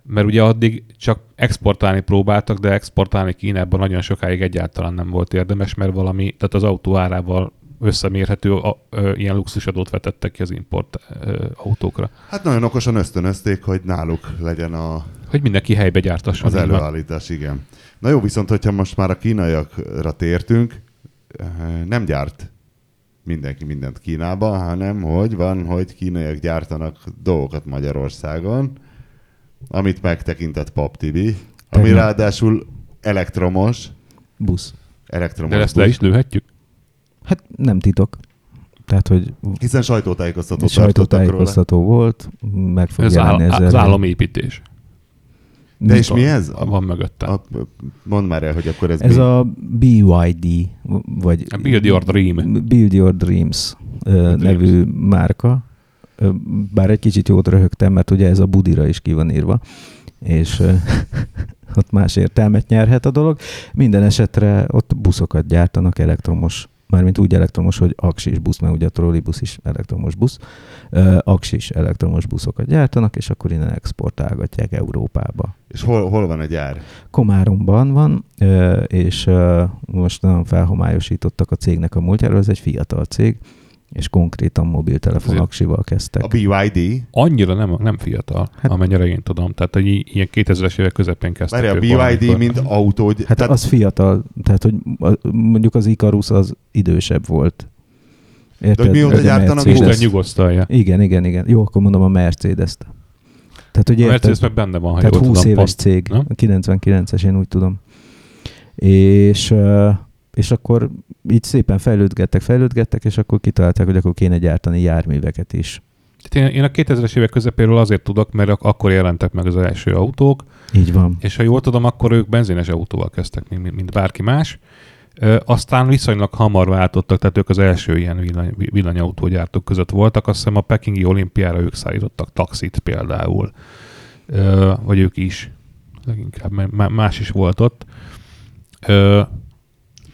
[0.02, 5.74] mert ugye addig csak exportálni próbáltak, de exportálni Kínában nagyon sokáig egyáltalán nem volt érdemes,
[5.74, 10.96] mert valami, tehát az autó árával összemérhető a, ö, ilyen luxusadót vetettek ki az import
[11.20, 12.10] ö, autókra.
[12.28, 16.46] Hát nagyon okosan ösztönözték, hogy náluk legyen a, Hogy mindenki helybe gyártasson.
[16.46, 17.66] az előállítás, igen.
[17.98, 20.74] Na jó, viszont hogyha most már a kínaiakra tértünk,
[21.38, 21.46] eh,
[21.88, 22.50] nem gyárt
[23.24, 28.72] mindenki mindent Kínában, hanem hogy van, hogy kínaiak gyártanak dolgokat Magyarországon.
[29.68, 31.18] amit megtekintett Pap TV,
[31.70, 32.66] ami ráadásul
[33.00, 33.86] elektromos,
[34.36, 34.74] Busz.
[35.06, 36.44] elektromos De ezt busz, le is lőhetjük?
[37.26, 38.16] Hát nem titok.
[38.84, 41.16] Tehát, hogy hiszen sajtótájékoztatót tartottak róla.
[41.16, 42.28] sajtótájékoztató volt,
[42.74, 43.66] meg fog Ez jelenni áll, ezzel.
[43.66, 44.62] az államépítés.
[45.78, 46.52] De és mi ez?
[46.66, 47.30] Van mögöttem.
[47.32, 47.40] A,
[48.02, 49.20] mondd már el, hogy akkor ez, Ez mi?
[49.22, 49.46] a
[49.78, 50.68] BYD,
[51.20, 52.64] vagy A Build Your Dream.
[52.66, 53.74] Build Your Dreams
[54.04, 55.64] ö, nevű márka.
[56.16, 56.30] Ö,
[56.74, 59.60] Bár egy kicsit jót röhögtem, mert ugye ez a Budira is ki van írva,
[60.20, 60.62] és
[61.78, 63.38] ott más értelmet nyerhet a dolog.
[63.74, 68.90] Minden esetre ott buszokat gyártanak elektromos mármint úgy elektromos, hogy aksis busz, mert ugye a
[68.90, 70.38] trollibusz is elektromos busz,
[71.20, 75.54] aksis elektromos buszokat gyártanak, és akkor innen exportálgatják Európába.
[75.68, 76.80] És hol, hol van a gyár?
[77.10, 78.24] Komáromban van,
[78.86, 79.30] és
[79.80, 83.38] most nagyon felhomályosítottak a cégnek a múltjáról, ez egy fiatal cég,
[83.92, 86.22] és konkrétan mobiltelefon aksival kezdtek.
[86.22, 87.02] A BYD?
[87.10, 89.52] Annyira nem, nem fiatal, Hát- amennyire én tudom.
[89.52, 91.60] Tehát, hogy ilyen 2000-es évek közepén kezdtek.
[91.62, 92.36] Várj, a BYD, valamikor.
[92.38, 94.74] mint autó, Hát tehát az fiatal, tehát hogy
[95.32, 97.68] mondjuk az Icarus az idősebb volt.
[98.60, 98.76] Érted?
[98.76, 99.64] De hogy mióta gyártanak.
[99.66, 100.64] Isten nyugosztalja.
[100.68, 101.44] Igen, igen, igen.
[101.48, 102.86] Jó, akkor mondom a Mercedes-t.
[103.70, 104.08] Tehát, hogy A érted?
[104.10, 105.52] Mercedes meg benne van, ha Tehát jól 20 tudom.
[105.52, 105.78] éves pont.
[105.78, 106.26] cég, nem?
[106.36, 107.80] 99-es, én úgy tudom.
[108.74, 109.54] És,
[110.34, 110.90] és akkor
[111.30, 115.82] így szépen fejlődgettek, fejlődgettek, és akkor kitalálták, hogy akkor kéne gyártani járműveket is.
[116.28, 119.56] Tehát én, én a 2000-es évek közepéről azért tudok, mert ak- akkor jelentek meg az
[119.56, 121.16] első autók, Így van.
[121.20, 124.58] és ha jól tudom, akkor ők benzines autóval kezdtek, mint, mint bárki más.
[125.20, 130.26] Ö, aztán viszonylag hamar váltottak, tehát ők az első ilyen villany, villanyautógyártók között voltak.
[130.26, 133.50] Azt hiszem a Pekingi olimpiára ők szállítottak taxit például,
[134.26, 135.50] Ö, vagy ők is.
[136.04, 136.52] Leginkább,
[136.90, 137.84] más is volt ott.
[138.86, 139.20] Ö,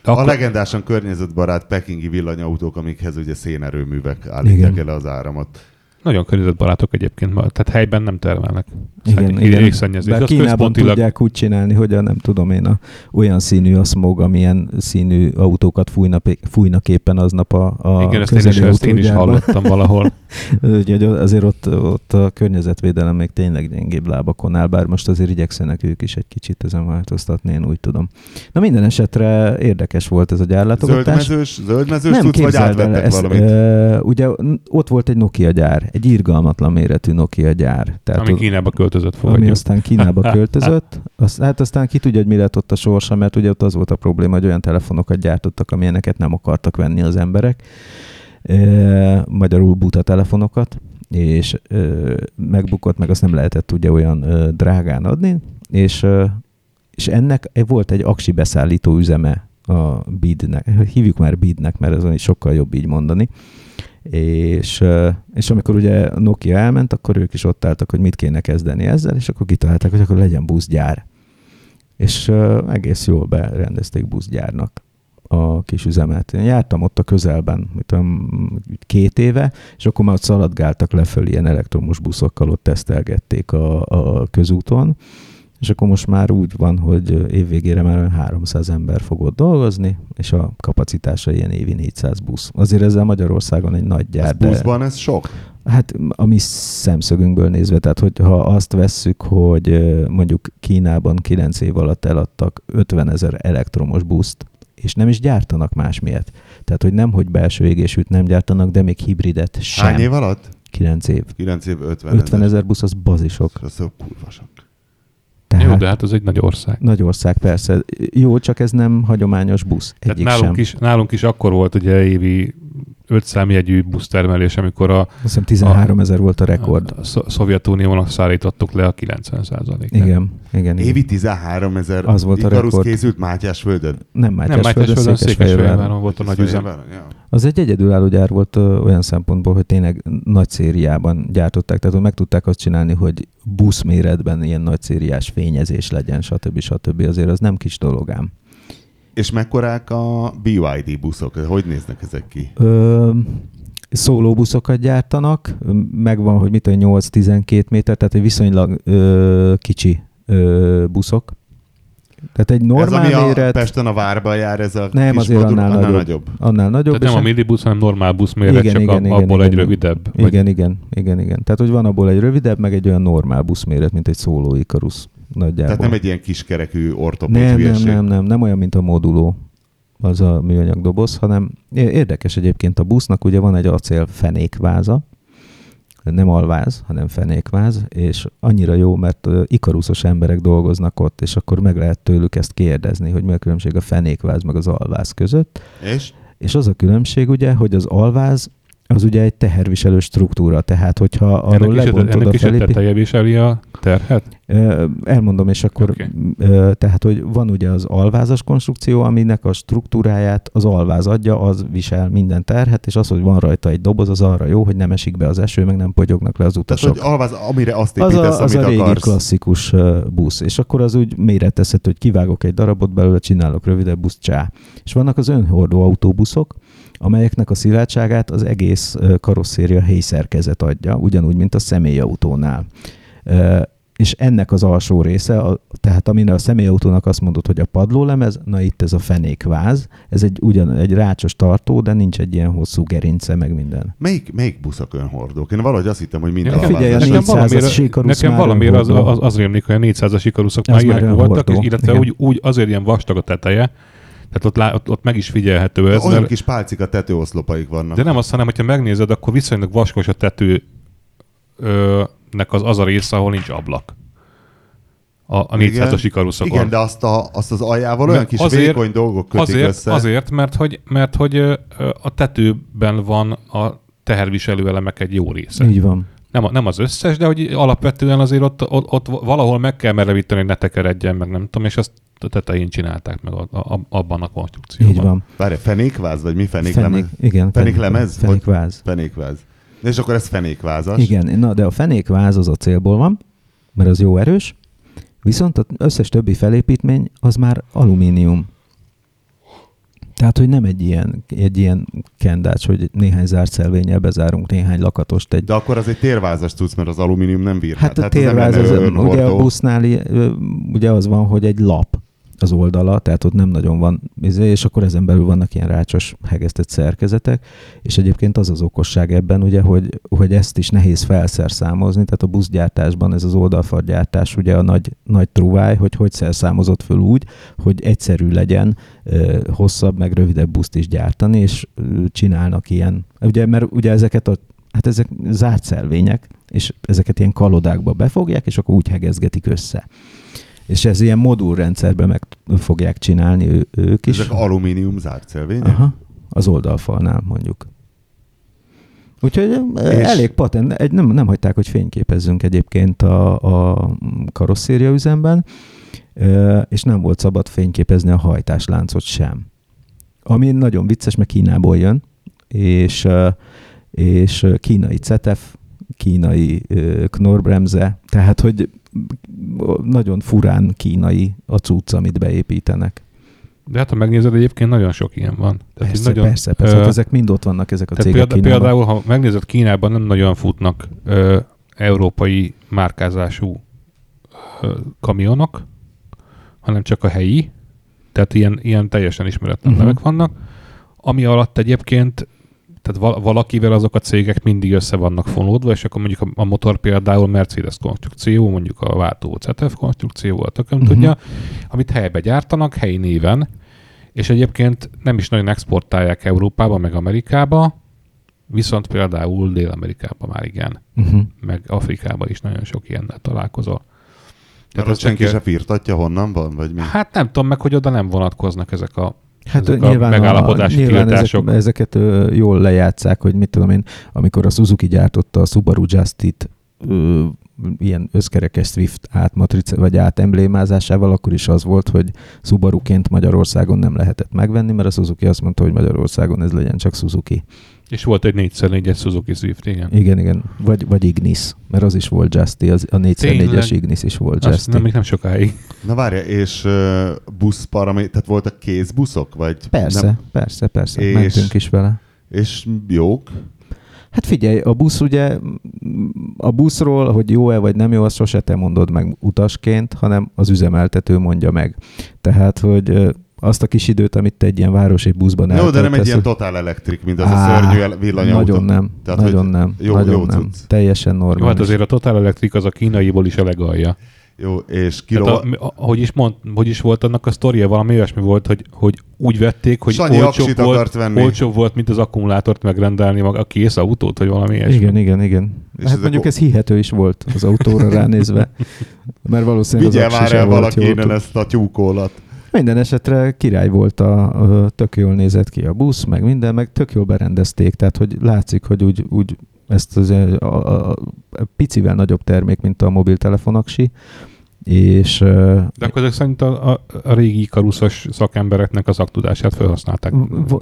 [0.02, 4.88] de a akkor, legendásan környezetbarát pekingi villanyautók, amikhez ugye szénerőművek állítják Igen.
[4.88, 5.66] el az áramot.
[6.02, 8.66] Nagyon környezetbarátok egyébként, tehát helyben nem termelnek.
[9.04, 9.62] Igen, Szennyi- igen.
[9.62, 10.10] Égszennyezés.
[10.12, 12.78] Bár Kínában központilag tudják úgy csinálni, hogy a, nem tudom én, a,
[13.12, 18.32] olyan színű a smog, amilyen színű autókat fújnak, fújnak éppen aznap a, a Igen, ezt
[18.32, 20.12] én is, ezt én is hallottam valahol.
[20.78, 25.82] Úgyhogy azért ott, ott a környezetvédelem még tényleg gyengébb lábakon áll, bár most azért igyekszenek
[25.82, 28.08] ők is egy kicsit ezen változtatni, én úgy tudom.
[28.52, 31.24] Na minden esetre érdekes volt ez a gyárlátogatás.
[31.24, 33.40] Zöldmezős, zöldmezős Nem tudsz, vagy átvettek ez, valamit?
[33.40, 34.28] e, ugye
[34.70, 38.00] ott volt egy Nokia gyár, egy irgalmatlan méretű Nokia gyár.
[38.04, 39.50] Tehát Ami ott- Kínába költözött, ami fogadjuk.
[39.50, 41.00] aztán Kínába költözött.
[41.16, 43.74] Azt, hát aztán ki tudja, hogy mi lett ott a sorsa, mert ugye ott az
[43.74, 47.62] volt a probléma, hogy olyan telefonokat gyártottak, amilyeneket nem akartak venni az emberek.
[48.42, 50.80] E, magyarul buta telefonokat,
[51.10, 51.76] és e,
[52.36, 55.36] megbukott, meg azt nem lehetett ugye olyan e, drágán adni,
[55.70, 56.36] és, e,
[56.90, 60.70] és ennek volt egy aksi beszállító üzeme a BID-nek.
[60.92, 63.28] Hívjuk már BID-nek, mert ez olyan sokkal jobb így mondani.
[64.02, 64.84] És,
[65.34, 69.16] és amikor ugye Nokia elment, akkor ők is ott álltak, hogy mit kéne kezdeni ezzel,
[69.16, 71.06] és akkor kitalálták, hogy akkor legyen buszgyár.
[71.96, 72.28] És
[72.68, 74.82] egész jól berendezték buszgyárnak
[75.22, 76.32] a kis üzemet.
[76.32, 78.28] Én jártam ott a közelben, mit tudom,
[78.86, 84.26] két éve, és akkor már ott szaladgáltak lefelé ilyen elektromos buszokkal, ott tesztelgették a, a
[84.26, 84.96] közúton,
[85.62, 89.98] és akkor most már úgy van, hogy évvégére már olyan 300 ember fog ott dolgozni,
[90.16, 92.50] és a kapacitása ilyen évi 400 busz.
[92.54, 95.28] Azért ezzel Magyarországon egy nagy gyár, Ez de buszban ez sok?
[95.64, 101.76] hát a mi szemszögünkből nézve, tehát hogy ha azt vesszük, hogy mondjuk Kínában 9 év
[101.76, 106.30] alatt eladtak 50 ezer elektromos buszt, és nem is gyártanak más miatt.
[106.64, 109.86] Tehát, hogy nem, hogy belső égésűt nem gyártanak, de még hibridet sem.
[109.86, 110.48] Hány év alatt?
[110.70, 111.24] 9 év.
[111.36, 113.50] 9 év, 50, 50 ezer busz, az bazisok.
[113.60, 114.48] Az a kurva sok.
[115.52, 116.76] Tehát Jó, de hát ez egy nagy ország.
[116.80, 117.78] Nagy ország persze.
[118.12, 119.94] Jó, csak ez nem hagyományos busz.
[119.98, 120.62] Tehát Egyik nálunk sem.
[120.62, 122.54] is, nálunk is akkor volt ugye évi
[123.12, 126.92] 5 számjegyű busztermelés, amikor a, Azt hiszem 13 ezer volt a rekord.
[126.96, 130.30] a Szo- Szovjetuniónak szállítottuk le a 90 ot Igen, igen.
[130.52, 130.78] igen.
[130.78, 132.84] Évi 13 ezer Az volt a rekord.
[132.84, 133.92] készült Mátyásföldön.
[134.12, 136.00] Nem Nem, Mátyásföldön, Mátyásföldön, Székesfehérváron.
[136.00, 136.66] Volt a nagy üzem.
[137.28, 142.04] Az egy egyedülálló gyár volt ö, olyan szempontból, hogy tényleg nagy szériában gyártották, tehát hogy
[142.04, 146.60] meg tudták azt csinálni, hogy buszméretben ilyen nagy szériás fényezés legyen, stb.
[146.60, 147.00] stb.
[147.08, 148.30] Azért az nem kis dolog ám.
[149.14, 151.34] És mekkorák a BYD buszok?
[151.36, 152.50] Hogy néznek ezek ki?
[152.54, 153.10] Ö,
[153.90, 155.56] szólóbuszokat gyártanak,
[155.92, 161.32] megvan, hogy mit tudom, 8-12 méter, tehát egy viszonylag ö, kicsi ö, buszok.
[162.32, 165.20] Tehát egy normál ez ami méret, a Pesten a várba jár, ez a Nem, kis
[165.20, 165.92] azért modur- annál nagyobb.
[165.92, 166.26] nagyobb.
[166.38, 166.98] annál nagyobb.
[166.98, 169.50] Tehát nem a millibusz, hanem normál buszméret, Igen, csak igen, a, igen, abból igen.
[169.50, 169.98] egy rövidebb.
[170.12, 171.42] Igen, igen, igen, igen.
[171.44, 175.06] Tehát, hogy van abból egy rövidebb, meg egy olyan normál buszméret, mint egy szóló Icarus
[175.34, 175.64] nagyjából.
[175.64, 177.86] Tehát nem egy ilyen kiskerekű ortopéd nem, nem, hülyeség.
[177.86, 179.36] nem, nem, nem olyan, mint a moduló
[179.98, 185.02] az a műanyag doboz, hanem érdekes egyébként a busznak, ugye van egy acél fenékváza,
[186.02, 191.76] nem alváz, hanem fenékváz, és annyira jó, mert ikaruszos emberek dolgoznak ott, és akkor meg
[191.76, 195.60] lehet tőlük ezt kérdezni, hogy mi a különbség a fenékváz meg az alváz között.
[195.94, 196.12] És?
[196.38, 198.50] És az a különbség ugye, hogy az alváz
[198.94, 202.46] az ugye egy teherviselő struktúra, tehát hogyha arról ennek a- lebontod ennek a is a
[202.46, 202.66] felépít...
[202.66, 204.22] teteje viseli a terhet?
[205.04, 206.06] Elmondom, és akkor okay.
[206.74, 212.08] tehát, hogy van ugye az alvázas konstrukció, aminek a struktúráját az alváz adja, az visel
[212.08, 215.16] minden terhet, és az, hogy van rajta egy doboz, az arra jó, hogy nem esik
[215.16, 216.98] be az eső, meg nem pogyognak le az Tehát, utasok.
[216.98, 219.02] hogy alváz, amire azt az építesz, a, az amit a régi akarsz.
[219.02, 219.74] klasszikus
[220.12, 224.50] busz, és akkor az úgy méretezhető, hogy kivágok egy darabot belőle, csinálok rövidebb busz, csá.
[224.84, 226.54] És vannak az önhordó autóbuszok,
[227.02, 232.66] amelyeknek a szilárdságát az egész karosszéria héjszerkezet adja, ugyanúgy, mint a személyautónál.
[233.96, 238.40] És ennek az alsó része, a, tehát amire a személyautónak azt mondod, hogy a padlólemez,
[238.44, 242.50] na itt ez a fenékváz, ez egy ugyan egy rácsos tartó, de nincs egy ilyen
[242.50, 243.94] hosszú gerince, meg minden.
[243.98, 245.52] Melyik, melyik buszok önhordók?
[245.52, 247.08] Én valahogy azt hittem, hogy mind Nekem- figyelj, a alvázas.
[247.08, 250.64] nekem 400-as valamiért, síkarusz nekem már valamiért az, az, az rémlik, hogy a 400-as ikaruszok
[250.66, 252.00] Az már már ilyenek voltak, és illetve igen.
[252.00, 253.70] úgy, úgy, azért ilyen vastag a teteje,
[254.32, 257.96] tehát ott, lá, ott, ott meg is figyelhető ez, Olyan mert, kis pálcika tetőoszlopaik vannak.
[257.96, 260.62] de nem azt, hanem hogyha megnézed, akkor viszonylag vaskos a tető
[261.56, 263.94] ö, nek az, az a része, ahol nincs ablak.
[265.26, 266.52] A, a 400-as ikaruszokon.
[266.52, 269.68] Igen, de azt, a, azt az aljával olyan Mert kis azért- vékony dolgok kötik azért,
[269.68, 269.92] össze.
[269.92, 271.36] azért, mert hogy, mert hogy
[272.02, 275.64] a tetőben van a teherviselő elemek egy jó része.
[275.64, 276.06] Így van.
[276.32, 280.40] Nem, nem az összes, de hogy alapvetően azért ott, ott, ott valahol meg kell merevíteni,
[280.40, 284.22] hogy ne tekeredjen, meg nem tudom, és ezt a tetején csinálták meg a, a, abban
[284.22, 284.94] a konstrukcióban.
[284.94, 285.22] Így van.
[285.36, 286.90] Várj, fenékváz, vagy mi fenéklemez?
[286.90, 287.52] Fenék, igen.
[287.52, 288.16] Fenéklemez?
[288.16, 288.80] Fenékváz.
[288.84, 289.38] Fenékváz.
[289.82, 290.98] És akkor ez fenékvázas.
[290.98, 293.18] Igen, na de a fenékváz az a célból van,
[293.72, 294.54] mert az jó erős,
[295.22, 298.46] viszont az összes többi felépítmény az már alumínium.
[300.22, 301.86] Tehát, hogy nem egy ilyen, egy ilyen
[302.18, 306.74] kendács, hogy néhány zárt szelvényel bezárunk néhány lakatost egy De akkor az egy térvázas tudsz,
[306.74, 307.76] mert az alumínium nem bír.
[307.76, 309.84] Hát a térváz, az, ugye a busznál
[310.72, 311.98] ugye az van, hogy egy lap
[312.42, 316.14] az oldala, tehát ott nem nagyon van, izé, és akkor ezen belül vannak ilyen rácsos
[316.28, 317.46] hegesztett szerkezetek,
[317.82, 322.26] és egyébként az az okosság ebben, ugye, hogy, hogy ezt is nehéz felszerszámozni, tehát a
[322.26, 327.24] buszgyártásban ez az oldalfargyártás ugye a nagy, nagy truváj, hogy hogy szerszámozott föl úgy,
[327.58, 328.76] hogy egyszerű legyen
[329.52, 331.66] hosszabb, meg rövidebb buszt is gyártani, és
[332.08, 334.34] csinálnak ilyen, ugye, mert ugye ezeket a
[334.72, 339.86] Hát ezek zárt szelvények, és ezeket ilyen kalodákba befogják, és akkor úgy hegezgetik össze.
[340.72, 344.18] És ez ilyen modulrendszerben meg fogják csinálni ő, ők is.
[344.18, 345.66] Ezek alumínium zárt szelvények?
[345.66, 345.94] Aha,
[346.28, 347.66] az oldalfalnál mondjuk.
[349.20, 349.82] Úgyhogy és...
[349.82, 353.38] Elég patent, egy, nem, nem hagyták, hogy fényképezzünk egyébként a,
[353.72, 353.90] a
[354.32, 355.44] karosszéria üzemben,
[356.68, 359.46] és nem volt szabad fényképezni a hajtásláncot sem.
[360.22, 362.02] Ami nagyon vicces, mert Kínából jön,
[362.48, 363.08] és,
[363.90, 365.54] és kínai CETEF,
[365.96, 368.68] kínai ö, Knorr-bremze, tehát hogy
[369.82, 373.02] nagyon furán kínai a cucc, amit beépítenek.
[373.66, 375.60] De hát ha megnézed, egyébként nagyon sok ilyen van.
[375.74, 376.74] Tehát Persze, nagyon, persze, persze.
[376.74, 378.58] ö, Hát ezek mind ott vannak, ezek a cégek példa, Kínában.
[378.58, 381.38] például, ha megnézed, Kínában nem nagyon futnak ö,
[381.76, 383.60] európai márkázású
[384.60, 385.66] ö, kamionok,
[386.60, 387.50] hanem csak a helyi,
[388.12, 389.88] tehát ilyen, ilyen teljesen ismeretlen uh-huh.
[389.88, 390.32] nevek vannak,
[390.96, 392.26] ami alatt egyébként
[392.82, 396.44] tehát val- valakivel azok a cégek mindig össze vannak fonódva, és akkor mondjuk a, a
[396.44, 400.94] motor például Mercedes konstrukció, mondjuk a váltó ZF konstrukció, a tököm uh-huh.
[400.94, 401.16] tudja,
[401.68, 403.48] amit helybe gyártanak, helyi néven,
[404.12, 407.80] és egyébként nem is nagyon exportálják Európába, meg Amerikába,
[408.46, 411.20] viszont például Dél-Amerikában már igen, Uh-huh.
[411.40, 413.84] meg Afrikában is nagyon sok ilyennel találkozol.
[414.72, 416.80] Tehát ez azt senki se firtatja, honnan van, vagy mi?
[416.80, 419.14] Hát nem tudom meg, hogy oda nem vonatkoznak ezek a
[419.44, 421.98] Hát ezek a nyilván, megállapodási a, nyilván ezek, ezeket
[422.30, 426.48] jól lejátszák, hogy mit tudom én, amikor a Suzuki gyártotta a Subaru Justit
[427.78, 432.10] ilyen összkerekes Swift átmatrice, vagy átemblémázásával, akkor is az volt, hogy
[432.42, 436.94] Subaruként Magyarországon nem lehetett megvenni, mert a Suzuki azt mondta, hogy Magyarországon ez legyen csak
[436.94, 437.44] Suzuki.
[437.92, 439.88] És volt egy 4x4-es Suzuki Swift, igen.
[439.92, 440.42] Igen, igen.
[440.58, 443.70] Vagy, vagy Ignis, mert az is volt Justy, az, a 4x4-es Tényleg?
[443.70, 444.70] Ignis is volt Justy.
[444.70, 445.52] nem, még nem sokáig.
[445.86, 449.34] Na várja, és uh, busz paraméter, tehát voltak kézbuszok?
[449.34, 451.00] Vagy Persze, Nem, persze, persze.
[451.00, 452.00] És- Mentünk is vele.
[452.30, 453.30] és jók?
[454.10, 455.38] Hát figyelj, a busz ugye,
[456.36, 460.50] a buszról, hogy jó-e vagy nem jó, azt sose te mondod meg utasként, hanem az
[460.50, 461.76] üzemeltető mondja meg.
[462.20, 463.14] Tehát, hogy
[463.44, 466.06] azt a kis időt, amit te egy ilyen városi buszban Jó, de nem egy eltöltesz,
[466.06, 468.38] ilyen totál elektrik, mint az Á, a szörnyű villanyautó.
[468.52, 470.40] Nagyon nem, Tehát, nagyon nem, jó- nagyon jó nem.
[470.40, 470.66] cucc.
[470.66, 471.60] Teljesen Jó, hát normális.
[471.60, 473.96] azért a Total Electric az a kínaiból is a legalja.
[474.36, 475.24] Jó, és Kiló...
[475.24, 478.46] Tehát, a, a, hogy, is mond, hogy is volt annak a sztoria, valami olyasmi volt,
[478.46, 481.22] hogy, hogy úgy vették, hogy Sanyi olcsóbb volt, venni.
[481.22, 484.74] olcsóbb volt, mint az akkumulátort megrendelni maga a kész autót, vagy valami ilyesmi.
[484.74, 485.54] Igen, igen, igen.
[485.76, 488.50] És hát ezek mondjuk o- ez hihető is volt az autóra ránézve,
[489.22, 492.10] mert valószínűleg Vigye az már el valaki innen ezt a tyúkólat.
[492.52, 496.72] Minden esetre király volt a, a, tök jól nézett ki a busz, meg minden, meg
[496.72, 499.36] tök jól berendezték, tehát hogy látszik, hogy úgy, úgy
[499.68, 500.96] ezt az, a, a, a,
[501.56, 503.90] picivel nagyobb termék, mint a mobiltelefon aksi,
[504.64, 510.12] és De akkor ezek szerint a, a, a régi ikaruszos szakembereknek az szaktudását felhasználták.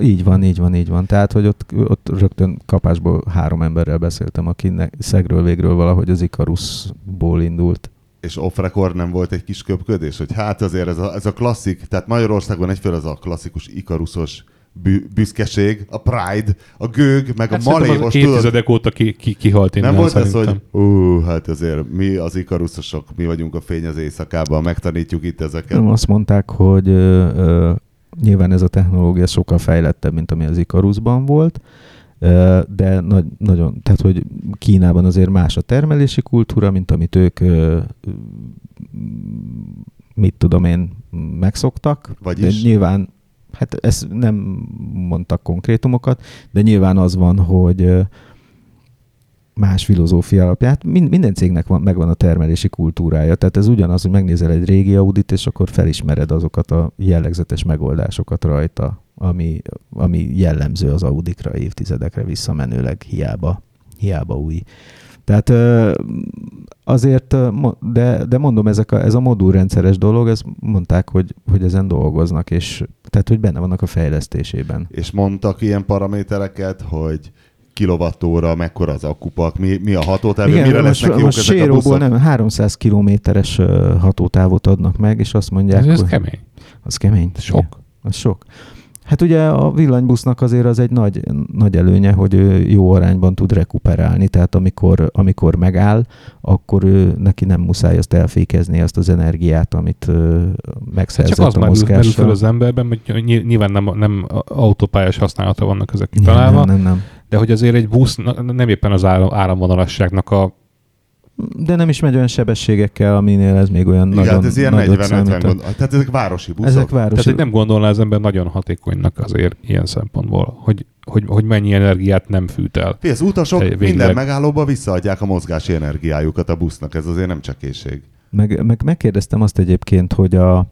[0.01, 1.07] így van, így van, így van.
[1.07, 7.43] Tehát, hogy ott, ott rögtön kapásból három emberrel beszéltem, akinek szegről végről valahogy az Ikarusból
[7.43, 7.90] indult.
[8.21, 11.33] És off record nem volt egy kis köpködés, hogy hát azért ez a, ez a
[11.33, 17.51] klasszik, tehát Magyarországon egyfél az a klasszikus ikaruszos bü- büszkeség, a pride, a gőg, meg
[17.51, 20.61] Hát a malévos, tudod, évtizedek óta ki, ki, kihalt innen, nem volt ez, szerintem.
[20.71, 25.41] hogy ú, hát azért mi az ikaruszosok, mi vagyunk a fény az éjszakában, megtanítjuk itt
[25.41, 25.79] ezeket.
[25.79, 27.73] Nem azt mondták, hogy ö, ö,
[28.21, 31.61] nyilván ez a technológia sokkal fejlettebb, mint ami az Ikarusban volt,
[32.69, 37.41] de nagy, nagyon, tehát hogy Kínában azért más a termelési kultúra, mint amit ők
[40.15, 40.91] mit tudom én,
[41.41, 42.15] megszoktak.
[42.23, 42.63] Vagyis?
[42.63, 43.09] De nyilván,
[43.53, 44.35] hát ezt nem
[44.93, 48.07] mondtak konkrétumokat, de nyilván az van, hogy
[49.55, 50.85] más filozófia alapját.
[50.85, 53.35] Mind, minden cégnek van, megvan a termelési kultúrája.
[53.35, 58.45] Tehát ez ugyanaz, hogy megnézel egy régi Audit, és akkor felismered azokat a jellegzetes megoldásokat
[58.45, 59.61] rajta, ami,
[59.91, 63.63] ami jellemző az Audikra évtizedekre visszamenőleg, hiába,
[63.99, 64.63] hiába új.
[65.25, 65.53] Tehát
[66.85, 67.37] azért,
[67.93, 72.51] de, de mondom, ezek a, ez a modulrendszeres dolog, ezt mondták, hogy, hogy ezen dolgoznak,
[72.51, 74.87] és tehát, hogy benne vannak a fejlesztésében.
[74.91, 77.33] És mondtak ilyen paramétereket, hogy
[77.73, 81.57] kilovattóra, mekkora az akkupak, mi, mi a hatótáv, mire most, lesznek jók most ezek a
[81.59, 81.99] séróból buszok?
[81.99, 83.61] nem, 300 kilométeres
[84.01, 86.39] hatótávot adnak meg, és azt mondják, Ez, ez hogy kemény.
[86.83, 87.31] az kemény.
[87.39, 87.81] Sok.
[88.03, 88.45] Az sok.
[89.11, 91.21] Hát ugye a villanybusznak azért az egy nagy,
[91.53, 96.03] nagy előnye, hogy ő jó arányban tud rekuperálni, tehát amikor, amikor megáll,
[96.41, 101.47] akkor ő, neki nem muszáj azt elfékezni, azt az energiát, amit ö, Hát megszerzett csak
[101.47, 101.59] az a
[101.89, 106.65] merül, fel az emberben, hogy ny- nyilván nem, nem autópályás használata vannak ezek Nem, kitalálva,
[106.65, 107.03] nem, nem, nem.
[107.29, 108.17] de hogy azért egy busz
[108.53, 110.60] nem éppen az áram, áramvonalasságnak a
[111.57, 114.73] De nem is megy olyan sebességekkel, aminél ez még olyan Igen, nagyon hát ez ilyen
[114.73, 115.43] nagyot 40-50 számít.
[115.43, 115.61] gond.
[115.61, 116.71] Tehát ezek városi buszok.
[116.71, 117.11] Ezek városi.
[117.11, 121.73] Tehát, hogy nem gondolná az ember nagyon hatékonynak azért ilyen szempontból, hogy, hogy, hogy mennyi
[121.73, 122.97] energiát nem fűt el.
[123.01, 127.41] Figyelj, az utasok Végleg- minden megállóba visszaadják a mozgási energiájukat a busznak, ez azért nem
[127.41, 128.03] csekéség.
[128.31, 130.67] Meg, meg megkérdeztem azt egyébként, hogy a,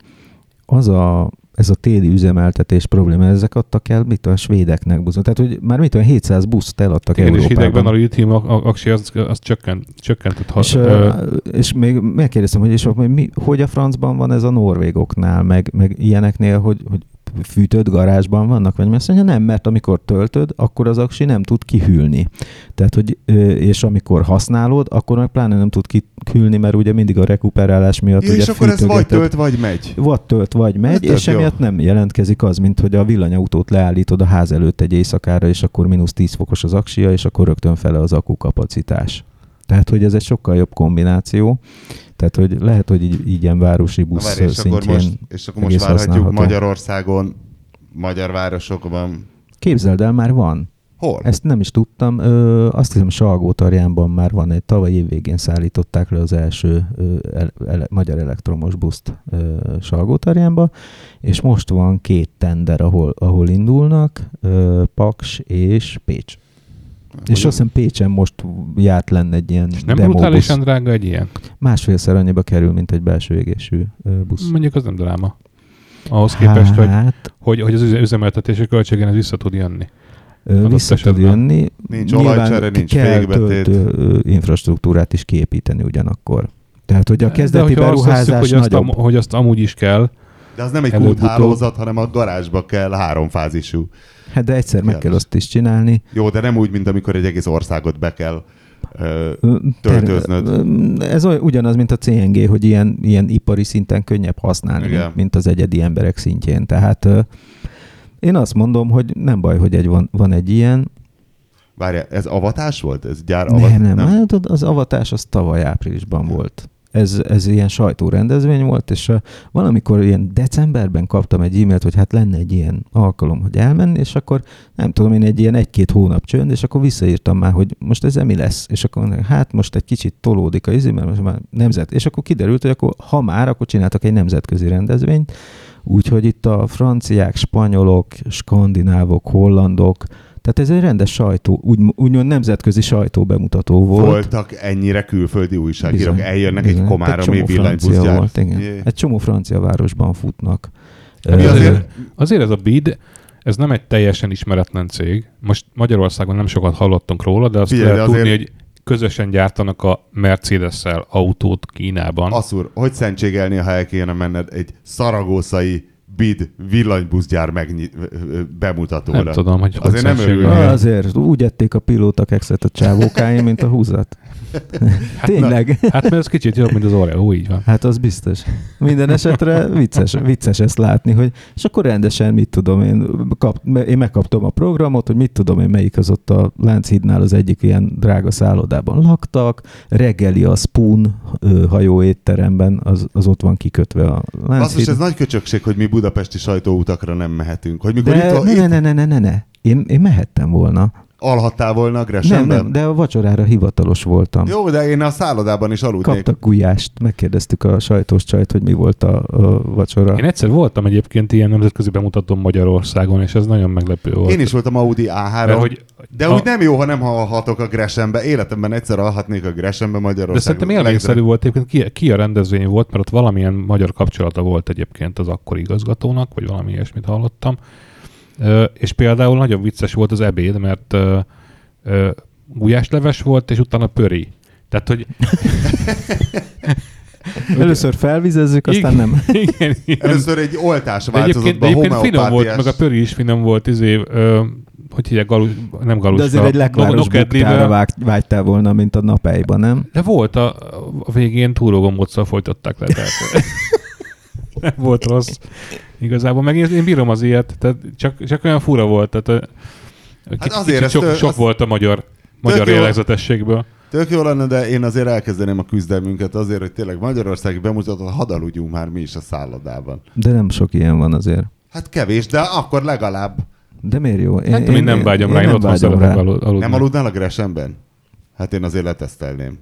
[0.66, 5.22] az a, ez a téli üzemeltetés probléma, ezek adtak el, mit a svédeknek buszon.
[5.22, 7.62] Tehát, hogy már mit olyan 700 buszt eladtak Igen, és Európában.
[7.64, 7.96] hidegben a
[8.30, 10.50] a- aksi az, az csökkent, csökkentett.
[10.50, 11.08] Ha, és, ö,
[11.52, 15.70] és még megkérdeztem, hogy, és akkor mi, hogy a francban van ez a norvégoknál, meg,
[15.76, 17.02] meg ilyeneknél, hogy, hogy
[17.42, 21.64] fűtött garázsban vannak, vagy azt mondja, nem, mert amikor töltöd, akkor az aksi nem tud
[21.64, 22.28] kihűlni.
[22.74, 23.18] Tehát, hogy,
[23.58, 28.22] és amikor használod, akkor meg pláne nem tud kihűlni, mert ugye mindig a rekuperálás miatt
[28.22, 29.92] Ja, ugye és akkor ez vagy tölt, vagy megy.
[29.96, 31.32] Vagy tölt, vagy megy, Ez és jó.
[31.32, 35.62] emiatt nem jelentkezik az, mint hogy a villanyautót leállítod a ház előtt egy éjszakára, és
[35.62, 39.24] akkor mínusz 10 fokos az aksia, és akkor rögtön fele az akukapacitás.
[39.66, 41.60] Tehát, hogy ez egy sokkal jobb kombináció.
[42.18, 45.18] Tehát, hogy lehet, hogy így, így ilyen városi Na busz várj, és akkor szintjén most,
[45.28, 46.32] és akkor most várhatjuk.
[46.32, 47.34] Magyarországon,
[47.92, 49.26] magyar városokban.
[49.58, 50.70] Képzeld el, már van.
[50.96, 51.20] Hol?
[51.24, 52.18] Ezt nem is tudtam.
[52.18, 57.52] Ö, azt hiszem Salgótarjánban már van egy, tavaly évvégén szállították le az első ö, ele,
[57.66, 60.70] ele, magyar elektromos buszt ö, Salgótarjánba,
[61.20, 66.36] és most van két tender, ahol, ahol indulnak, ö, Paks és Pécs.
[67.26, 68.34] És azt hiszem Pécsen most
[68.76, 70.16] járt lenne egy ilyen és nem demóbusz.
[70.16, 71.28] brutálisan drága egy ilyen?
[71.58, 73.82] Másfélszer annyiba kerül, mint egy belső égésű
[74.26, 74.50] busz.
[74.50, 75.36] Mondjuk az nem dráma.
[76.08, 79.86] Ahhoz képest, hogy, hát, hogy, hogy az üze- üzemeltetési költségén ez vissza tud jönni.
[80.44, 81.66] Adott vissza tud jönni.
[81.88, 83.68] Nincs olajcsere, nincs kell fékbetét.
[84.22, 86.48] infrastruktúrát is kiépíteni ugyanakkor.
[86.86, 88.88] Tehát, hogy a De kezdeti azt beruházás vesszük, hogy azt, nagyobb.
[88.88, 90.10] am, hogy azt amúgy is kell,
[90.58, 93.88] De az nem egy kúthálózat, hanem a garázsba kell háromfázisú.
[94.32, 96.02] Hát de egyszer meg kell azt is csinálni.
[96.12, 98.42] Jó, de nem úgy, mint amikor egy egész országot be kell
[99.80, 100.28] ter-
[101.00, 105.36] Ez olyan, ugyanaz, mint a CNG, hogy ilyen, ilyen ipari szinten könnyebb használni, mint, mint
[105.36, 106.66] az egyedi emberek szintjén.
[106.66, 107.08] Tehát
[108.18, 110.90] én azt mondom, hogy nem baj, hogy egy van, van egy ilyen.
[111.74, 113.04] Várja, ez avatás volt?
[113.04, 113.70] Ez gyár avat...
[113.70, 114.06] Nem, nem, nem.
[114.06, 116.68] Hát az avatás az tavaly áprilisban volt.
[116.90, 119.16] Ez, ez ilyen sajtórendezvény volt, és uh,
[119.52, 124.14] valamikor ilyen decemberben kaptam egy e-mailt, hogy hát lenne egy ilyen alkalom, hogy elmenni, és
[124.14, 124.42] akkor
[124.74, 128.14] nem tudom én, egy ilyen egy-két hónap csönd, és akkor visszaírtam már, hogy most ez
[128.14, 131.92] mi lesz, és akkor hát most egy kicsit tolódik a izé, mert most már nemzet,
[131.92, 135.32] és akkor kiderült, hogy akkor ha már, akkor csináltak egy nemzetközi rendezvényt,
[135.82, 140.04] úgyhogy itt a franciák, spanyolok, skandinávok, hollandok,
[140.40, 144.06] tehát ez egy rendes sajtó, úgy, úgymond nemzetközi sajtó bemutató volt.
[144.06, 146.80] Voltak ennyire külföldi újságírók, Bizony, eljönnek bizony.
[146.82, 148.16] egy komáromi villanybuszgyár.
[148.16, 148.60] volt, igen.
[148.60, 148.80] Jé.
[148.84, 150.70] Egy csomó francia városban futnak.
[151.22, 152.98] Azért- Azért ez a BID,
[153.42, 155.24] ez nem egy teljesen ismeretlen cég.
[155.40, 158.52] Most Magyarországon nem sokat hallottunk róla, de azt Figyelj, lehet de tudni, azért- hogy
[158.84, 162.32] közösen gyártanak a Mercedes-szel autót Kínában.
[162.32, 165.88] Asszúr, hogy szentségelni, ha el kéne menned egy szaragószai
[166.18, 169.22] bid villanybuszgyár ö, bemutatóra?
[169.22, 170.44] nem tudom, hogy Azért nem.
[170.44, 174.18] Ah, azért úgy ették a pilóta kekszet a csávókáim, mint a húzat.
[175.24, 175.78] Tényleg.
[175.92, 177.62] Hát mert ez kicsit jobb, mint az Oreo, így van.
[177.64, 178.42] Hát az biztos.
[178.78, 183.06] Minden esetre vicces, vicces ezt látni, hogy és akkor rendesen, mit tudom én,
[183.38, 187.32] kap, én megkaptam a programot, hogy mit tudom én, melyik az ott a Lánchídnál az
[187.32, 193.56] egyik ilyen drága szállodában laktak, reggeli a Spoon ö, hajó étteremben, az, az ott van
[193.56, 194.88] kikötve a Lánchíd.
[194.88, 197.82] ez nagy köcsökség, hogy mi budapesti sajtóutakra nem mehetünk.
[197.82, 199.42] Hogy mikor De itt, ne, itt ne, ne, ne, ne, ne, ne.
[199.60, 200.92] Én, én mehettem volna.
[201.18, 204.46] Alhattál volna a Nem, nem, de a vacsorára hivatalos voltam.
[204.46, 206.14] Jó, de én a szállodában is aludnék.
[206.14, 210.14] Kaptak gulyást, megkérdeztük a sajtós csajt, hogy mi volt a, a vacsora.
[210.16, 214.30] Én egyszer voltam egyébként ilyen nemzetközi bemutatón Magyarországon, és ez nagyon meglepő volt.
[214.30, 215.84] Én is voltam Audi A3, Mert hogy
[216.16, 218.24] de a- úgy nem jó, ha nem hallhatok a Gresenbe.
[218.24, 220.34] Életemben egyszer alhatnék a Gresenbe Magyarországon.
[220.34, 224.42] De szerintem élményszerű volt egyébként, ki, ki a rendezvény volt, mert ott valamilyen magyar kapcsolata
[224.42, 227.56] volt egyébként az akkori igazgatónak, vagy valami ilyesmit hallottam.
[228.74, 230.96] És például nagyon vicces volt az ebéd, mert
[232.46, 234.28] gulyásleves volt, és utána pöri.
[234.68, 235.06] Tehát, hogy
[237.58, 239.22] Először felvizezzük, aztán nem.
[239.28, 240.10] igen, igen.
[240.10, 243.42] Először egy oltás De egyébként, de változatban egyébként finom volt, meg a pöri is finom
[243.42, 244.44] volt, izé, ö,
[244.90, 246.18] hogy hívják, galus, nem galus.
[246.18, 249.88] De azért egy lekváros buktára vág, vágytál volna, mint a napályban, nem?
[249.92, 250.56] De volt a,
[251.04, 252.86] a végén túrógombóccal folytatták le.
[252.86, 253.10] Tehát,
[254.60, 255.38] nem volt rossz.
[256.00, 259.10] Igazából meg én, én bírom az ilyet, tehát csak, csak olyan fura volt.
[259.10, 259.46] Tehát, ö,
[260.36, 262.04] kicsit, azért kicsit ezt, sok, ö, sok azt- volt a magyar,
[262.40, 263.64] magyar jellegzetességből.
[263.90, 268.70] Tök jó lenne, de én azért elkezdeném a küzdelmünket azért, hogy tényleg Magyarországi bemutatott hadaludjunk
[268.70, 270.00] már mi is a szállodában.
[270.14, 271.44] De nem sok ilyen van azért.
[271.70, 273.38] Hát kevés, de akkor legalább.
[273.80, 274.38] De miért jó?
[274.38, 276.58] Én, Nem tudom, én nem vágyom rá, én nem otthon szeretek aludni.
[276.58, 277.76] Nem aludnál a Gresenben?
[278.36, 279.58] Hát én azért letesztelném.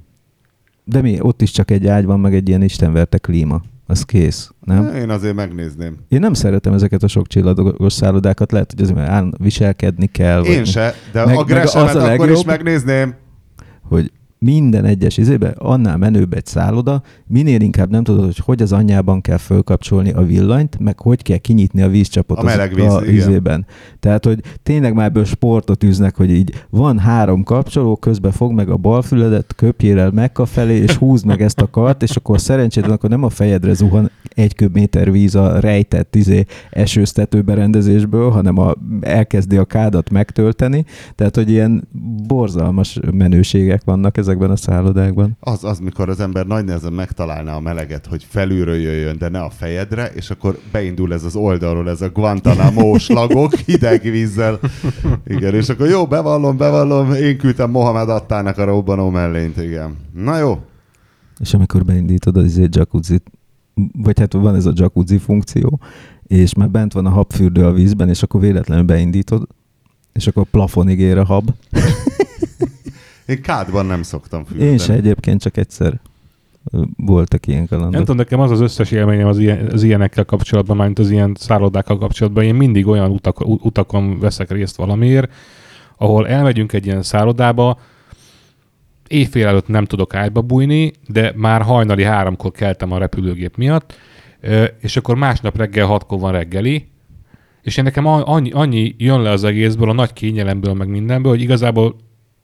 [0.84, 1.16] De mi?
[1.20, 3.61] Ott is csak egy ágy van, meg egy ilyen istenverte klíma.
[3.89, 4.95] Az kész, nem?
[4.95, 5.97] Én azért megnézném.
[6.09, 10.45] Én nem szeretem ezeket a sok csillagos szállodákat, lehet, hogy azért áll- viselkedni kell.
[10.45, 13.14] Én se, de Meg- a Gresemet akkor is legjobb- megnézném.
[13.82, 18.72] hogy minden egyes izébe annál menőbb egy szálloda, minél inkább nem tudod, hogy hogy az
[18.72, 23.05] anyjában kell fölkapcsolni a villanyt, meg hogy kell kinyitni a vízcsapot A meleg víz, a
[23.05, 23.66] izében.
[24.01, 28.68] Tehát, hogy tényleg már ebből sportot üznek, hogy így van három kapcsoló, közben fog meg
[28.68, 32.41] a bal füledet, köpjél el Mekka felé, és húzd meg ezt a kart, és akkor
[32.41, 38.59] szerencsétlen akkor nem a fejedre zuhan egy köbméter víz a rejtett izé esőztető berendezésből, hanem
[38.59, 40.84] a, elkezdi a kádat megtölteni.
[41.14, 41.89] Tehát, hogy ilyen
[42.26, 45.37] borzalmas menőségek vannak ezekben a szállodákban.
[45.41, 49.41] Az, az, mikor az ember nagy nehezen megtalálná a meleget, hogy felülről jöjjön, de ne
[49.41, 54.59] a fejedre, és akkor beindul ez az oldalról, ez a Guantanamo slagok hideg vízzel.
[55.26, 59.97] Igen, és akkor jó, bevallom, bevallom, én küldtem Mohamed Attának a robbanó mellényt, igen.
[60.14, 60.59] Na jó,
[61.39, 63.22] És amikor beindítod az izé jacuzzi
[63.93, 65.80] vagy hát van ez a jacuzzi funkció,
[66.26, 69.47] és már bent van a habfürdő a vízben, és akkor véletlenül beindítod,
[70.12, 71.51] és akkor plafonig ér a hab.
[73.26, 74.70] Én kádban nem szoktam fürdeni.
[74.70, 76.00] Én se egyébként csak egyszer
[76.96, 78.00] voltak ilyen Nem kalandok.
[78.00, 81.98] tudom, nekem az az összes élményem az, ilyen, az ilyenekkel kapcsolatban, mint az ilyen szállodákkal
[81.98, 85.32] kapcsolatban, én mindig olyan utak, utakon veszek részt valamiért,
[85.96, 87.78] ahol elmegyünk egy ilyen szállodába,
[89.08, 93.94] éjfél előtt nem tudok ágyba bújni, de már hajnali háromkor keltem a repülőgép miatt,
[94.80, 96.88] és akkor másnap reggel hatkor van reggeli,
[97.62, 101.40] és én nekem annyi, annyi jön le az egészből, a nagy kényelemből, meg mindenből, hogy
[101.40, 101.96] igazából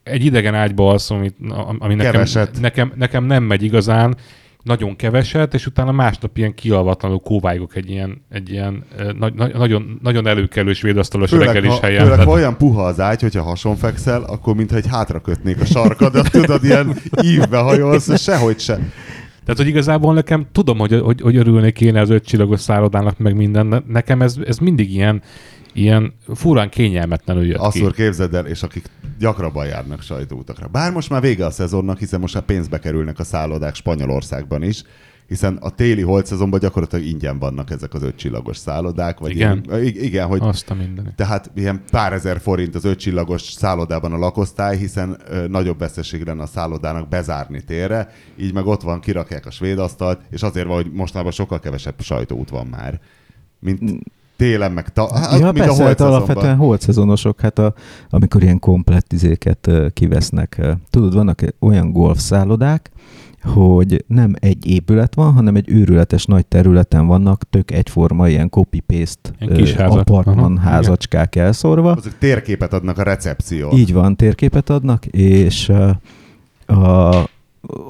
[0.03, 1.31] egy idegen ágyba alszom, ami,
[1.79, 2.61] ami nekem, Keveset.
[2.61, 4.17] nekem, nekem nem megy igazán,
[4.63, 8.85] nagyon keveset, és utána másnap ilyen kialvatlanul kóvályogok egy ilyen, egy ilyen
[9.19, 12.05] nagy, nagy, nagyon, nagyon előkelős védasztalos reggelis ha, helyen.
[12.05, 15.65] főleg, ha olyan puha az ágy, hogyha hason fekszel, akkor mintha egy hátra kötnék a
[15.65, 18.75] sarkadat, tudod, ilyen ívbe hajolsz, sehogy se.
[19.45, 23.37] Tehát, hogy igazából nekem tudom, hogy, hogy, hogy örülnék kéne az öt csillagos szállodának, meg
[23.37, 25.23] minden, de nekem ez, ez mindig ilyen,
[25.73, 27.83] ilyen furán kényelmetlenül jött Azt ki.
[27.83, 28.85] úr képzeld el, és akik
[29.19, 30.67] gyakrabban járnak sajtóutakra.
[30.69, 34.83] Bár most már vége a szezonnak, hiszen most már pénzbe kerülnek a szállodák Spanyolországban is,
[35.27, 39.19] hiszen a téli holt szezonban gyakorlatilag ingyen vannak ezek az ötcsillagos szállodák.
[39.19, 39.65] Vagy Igen?
[39.69, 41.15] Ilyen, igen, hogy Azt a mindenit.
[41.15, 46.43] tehát ilyen pár ezer forint az ötcsillagos szállodában a lakosztály, hiszen ö, nagyobb veszeség lenne
[46.43, 50.83] a szállodának bezárni térre, így meg ott van, kirakják a svéd asztalt, és azért van,
[50.83, 53.01] hogy mostanában sokkal kevesebb sajtóút van már,
[53.59, 53.81] mint
[54.37, 57.75] télen, meg ta- hát, ja, mint a persze, holt hát alapvetően holt szezonosok, hát a,
[58.11, 60.61] amikor ilyen komplett izéket kivesznek.
[60.91, 62.91] Tudod, vannak olyan golfszállodák,
[63.43, 69.31] hogy nem egy épület van, hanem egy őrületes nagy területen vannak tök egyforma ilyen copy-paste
[69.77, 71.91] apartman Aha, házacskák elszórva.
[71.91, 73.73] Azok térképet adnak a recepció.
[73.73, 75.73] Így van, térképet adnak, és
[76.67, 77.31] a,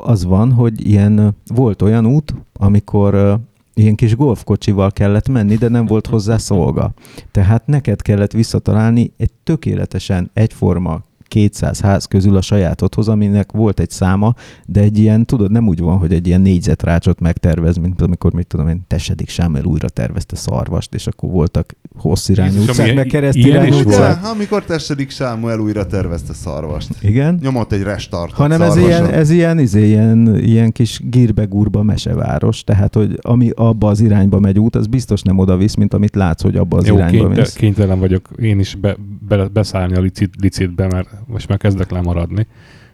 [0.04, 3.40] az van, hogy ilyen, volt olyan út, amikor
[3.74, 6.92] ilyen kis golfkocsival kellett menni, de nem volt hozzá szolga.
[7.30, 13.90] Tehát neked kellett visszatalálni egy tökéletesen egyforma 200 ház közül a sajátodhoz, aminek volt egy
[13.90, 14.34] száma,
[14.66, 18.46] de egy ilyen, tudod, nem úgy van, hogy egy ilyen négyzetrácsot megtervez, mint amikor, mit
[18.46, 24.24] tudom én, Tesedik Sámuel újra tervezte szarvast, és akkor voltak hosszirányú utcák, meg keresztirányú utcák.
[24.24, 26.88] amikor Tessedik Sámuel újra tervezte szarvast.
[27.00, 27.38] Igen?
[27.42, 28.32] Nyomott egy restart.
[28.32, 33.88] Hanem ez ilyen, ez ilyen, izé, ilyen, ilyen kis gírbe-gurba meseváros, tehát hogy ami abba
[33.88, 36.86] az irányba megy út, az biztos nem oda visz, mint amit látsz, hogy abba az
[36.86, 37.52] Jó, irányba kényte, mész.
[37.52, 38.96] kénytelen vagyok én is be,
[39.28, 42.46] be, beszállni a licit, licitbe, mert most már kezdek lemaradni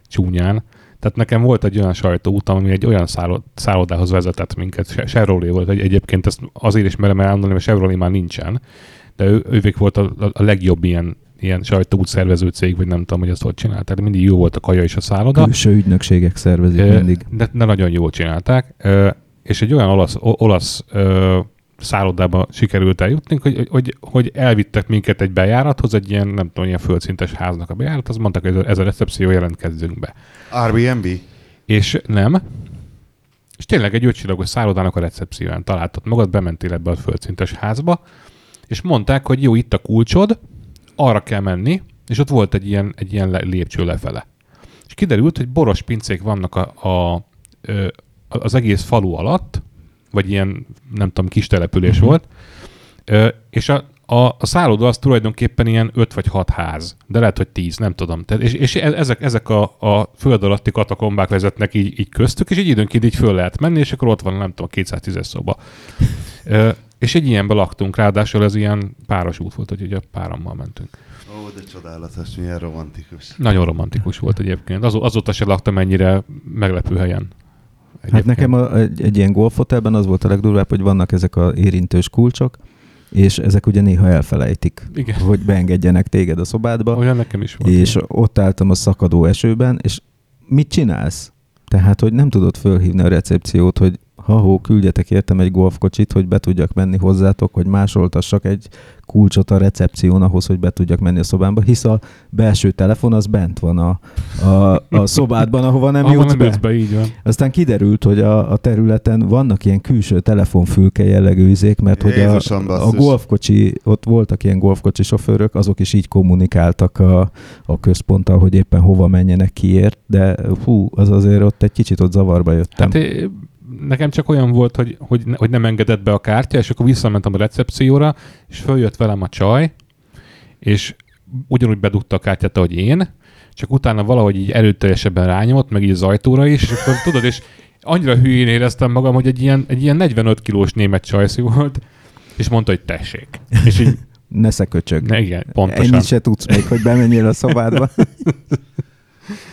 [0.07, 0.65] csúnyán.
[0.99, 4.87] Tehát nekem volt egy olyan sajtóutam, ami egy olyan szállod, szállodához vezetett minket.
[4.87, 8.61] Chevrolet volt egy, egyébként, ezt azért ismerem elmondani, mert Chevrolet már nincsen,
[9.17, 13.21] de ő, ővék volt a, a, legjobb ilyen, ilyen sajtóút szervező cég, vagy nem tudom,
[13.21, 14.01] hogy ezt hogy csinálták.
[14.01, 15.45] Mindig jó volt a kaja és a szálloda.
[15.45, 17.19] Külső ügynökségek szervezik mindig.
[17.31, 18.75] De, de nagyon jól csinálták.
[19.43, 20.85] És egy olyan olasz, olasz
[21.79, 26.79] szállodába sikerült eljutni, hogy, hogy, hogy elvittek minket egy bejárathoz, egy ilyen, nem tudom, ilyen
[26.79, 30.15] földszintes háznak a bejárat, az mondták, hogy ez a, recepció, jelentkezzünk be.
[30.51, 31.07] Airbnb?
[31.67, 32.43] És nem.
[33.57, 38.03] És tényleg egy ötcsillagos szállodának a recepcióján találtad magad, bementél ebbe a földszintes házba,
[38.67, 40.39] és mondták, hogy jó, itt a kulcsod,
[40.97, 44.27] arra kell menni, és ott volt egy ilyen, egy ilyen lépcső lefele.
[44.87, 47.25] És kiderült, hogy boros pincék vannak a, a,
[48.29, 49.63] az egész falu alatt,
[50.11, 52.07] vagy ilyen, nem tudom, kis település Mhm.
[52.07, 52.29] volt,
[53.05, 57.37] ö, és a, a, a szálloda az tulajdonképpen ilyen öt vagy hat ház, de lehet,
[57.37, 58.25] hogy tíz, nem tudom.
[58.25, 62.51] Tehát, és, és e- ezek, ezek a, a föld alatti katakombák vezetnek így, így köztük,
[62.51, 65.23] és így időnként így föl lehet menni, és akkor ott van, nem tudom, a 210-es
[65.23, 65.57] szoba.
[66.45, 70.89] Ö, és egy ilyenben laktunk, ráadásul ez ilyen páros út volt, hogy ugye párammal mentünk.
[71.31, 73.37] Ó, de csodálatos, milyen romantikus.
[73.37, 74.85] Nagyon romantikus volt egyébként.
[74.85, 76.23] Az, azóta se laktam ennyire
[76.55, 77.29] meglepő helyen.
[78.13, 81.53] Hát nekem a, egy, egy ilyen golfhotelben az volt a legdurvább, hogy vannak ezek a
[81.55, 82.57] érintős kulcsok,
[83.11, 85.21] és ezek ugye néha elfelejtik, Igen.
[85.21, 86.97] hogy beengedjenek téged a szobádba.
[86.97, 87.73] Olyan nekem is volt.
[87.73, 90.01] és ott álltam a szakadó esőben, és
[90.47, 91.33] mit csinálsz?
[91.67, 96.39] Tehát, hogy nem tudod fölhívni a recepciót, hogy ha-hó, küldjetek értem egy golfkocsit, hogy be
[96.39, 98.69] tudjak menni hozzátok, hogy másoltassak egy
[99.09, 102.01] kulcsot a recepción ahhoz, hogy be tudjak menni a szobámba, hisz a
[102.31, 103.99] belső telefon az bent van a,
[104.47, 106.59] a, a szobádban, ahova nem Ahol jutsz nem be.
[106.61, 107.05] be, így van.
[107.23, 112.17] Aztán kiderült, hogy a, a területen vannak ilyen külső telefonfülke jellegű izék, mert hogy a,
[112.17, 112.99] Jézusom, a basszus.
[112.99, 117.31] golfkocsi, ott voltak ilyen golfkocsi sofőrök, azok is így kommunikáltak a,
[117.67, 122.13] a központtal, hogy éppen hova menjenek kiért, de hú, az azért ott egy kicsit ott
[122.13, 122.91] zavarba jöttem.
[122.91, 123.31] Hát é,
[123.81, 126.87] nekem csak olyan volt, hogy, hogy, ne- hogy nem engedett be a kártya, és akkor
[126.87, 128.15] visszamentem a recepcióra,
[128.49, 129.73] és följött velem a csaj,
[130.59, 130.95] és
[131.49, 133.09] ugyanúgy bedugta a kártyát, ahogy én,
[133.53, 137.43] csak utána valahogy így erőteljesebben rányomott, meg így az ajtóra is, és akkor tudod, és
[137.81, 141.79] annyira hülyén éreztem magam, hogy egy ilyen, egy ilyen 45 kilós német csajszi volt,
[142.37, 143.29] és mondta, hogy tessék.
[143.65, 143.99] És így,
[144.29, 145.07] Ne szeköcsög.
[145.07, 145.93] ne, igen, pontosan.
[145.93, 147.91] Ennyit se tudsz még, hogy bemenjél a szobádba.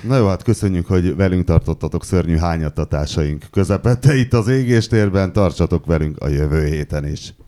[0.01, 6.17] Na jó, hát köszönjük, hogy velünk tartottatok szörnyű hányattatásaink közepette itt az égéstérben, tartsatok velünk
[6.19, 7.35] a jövő héten is.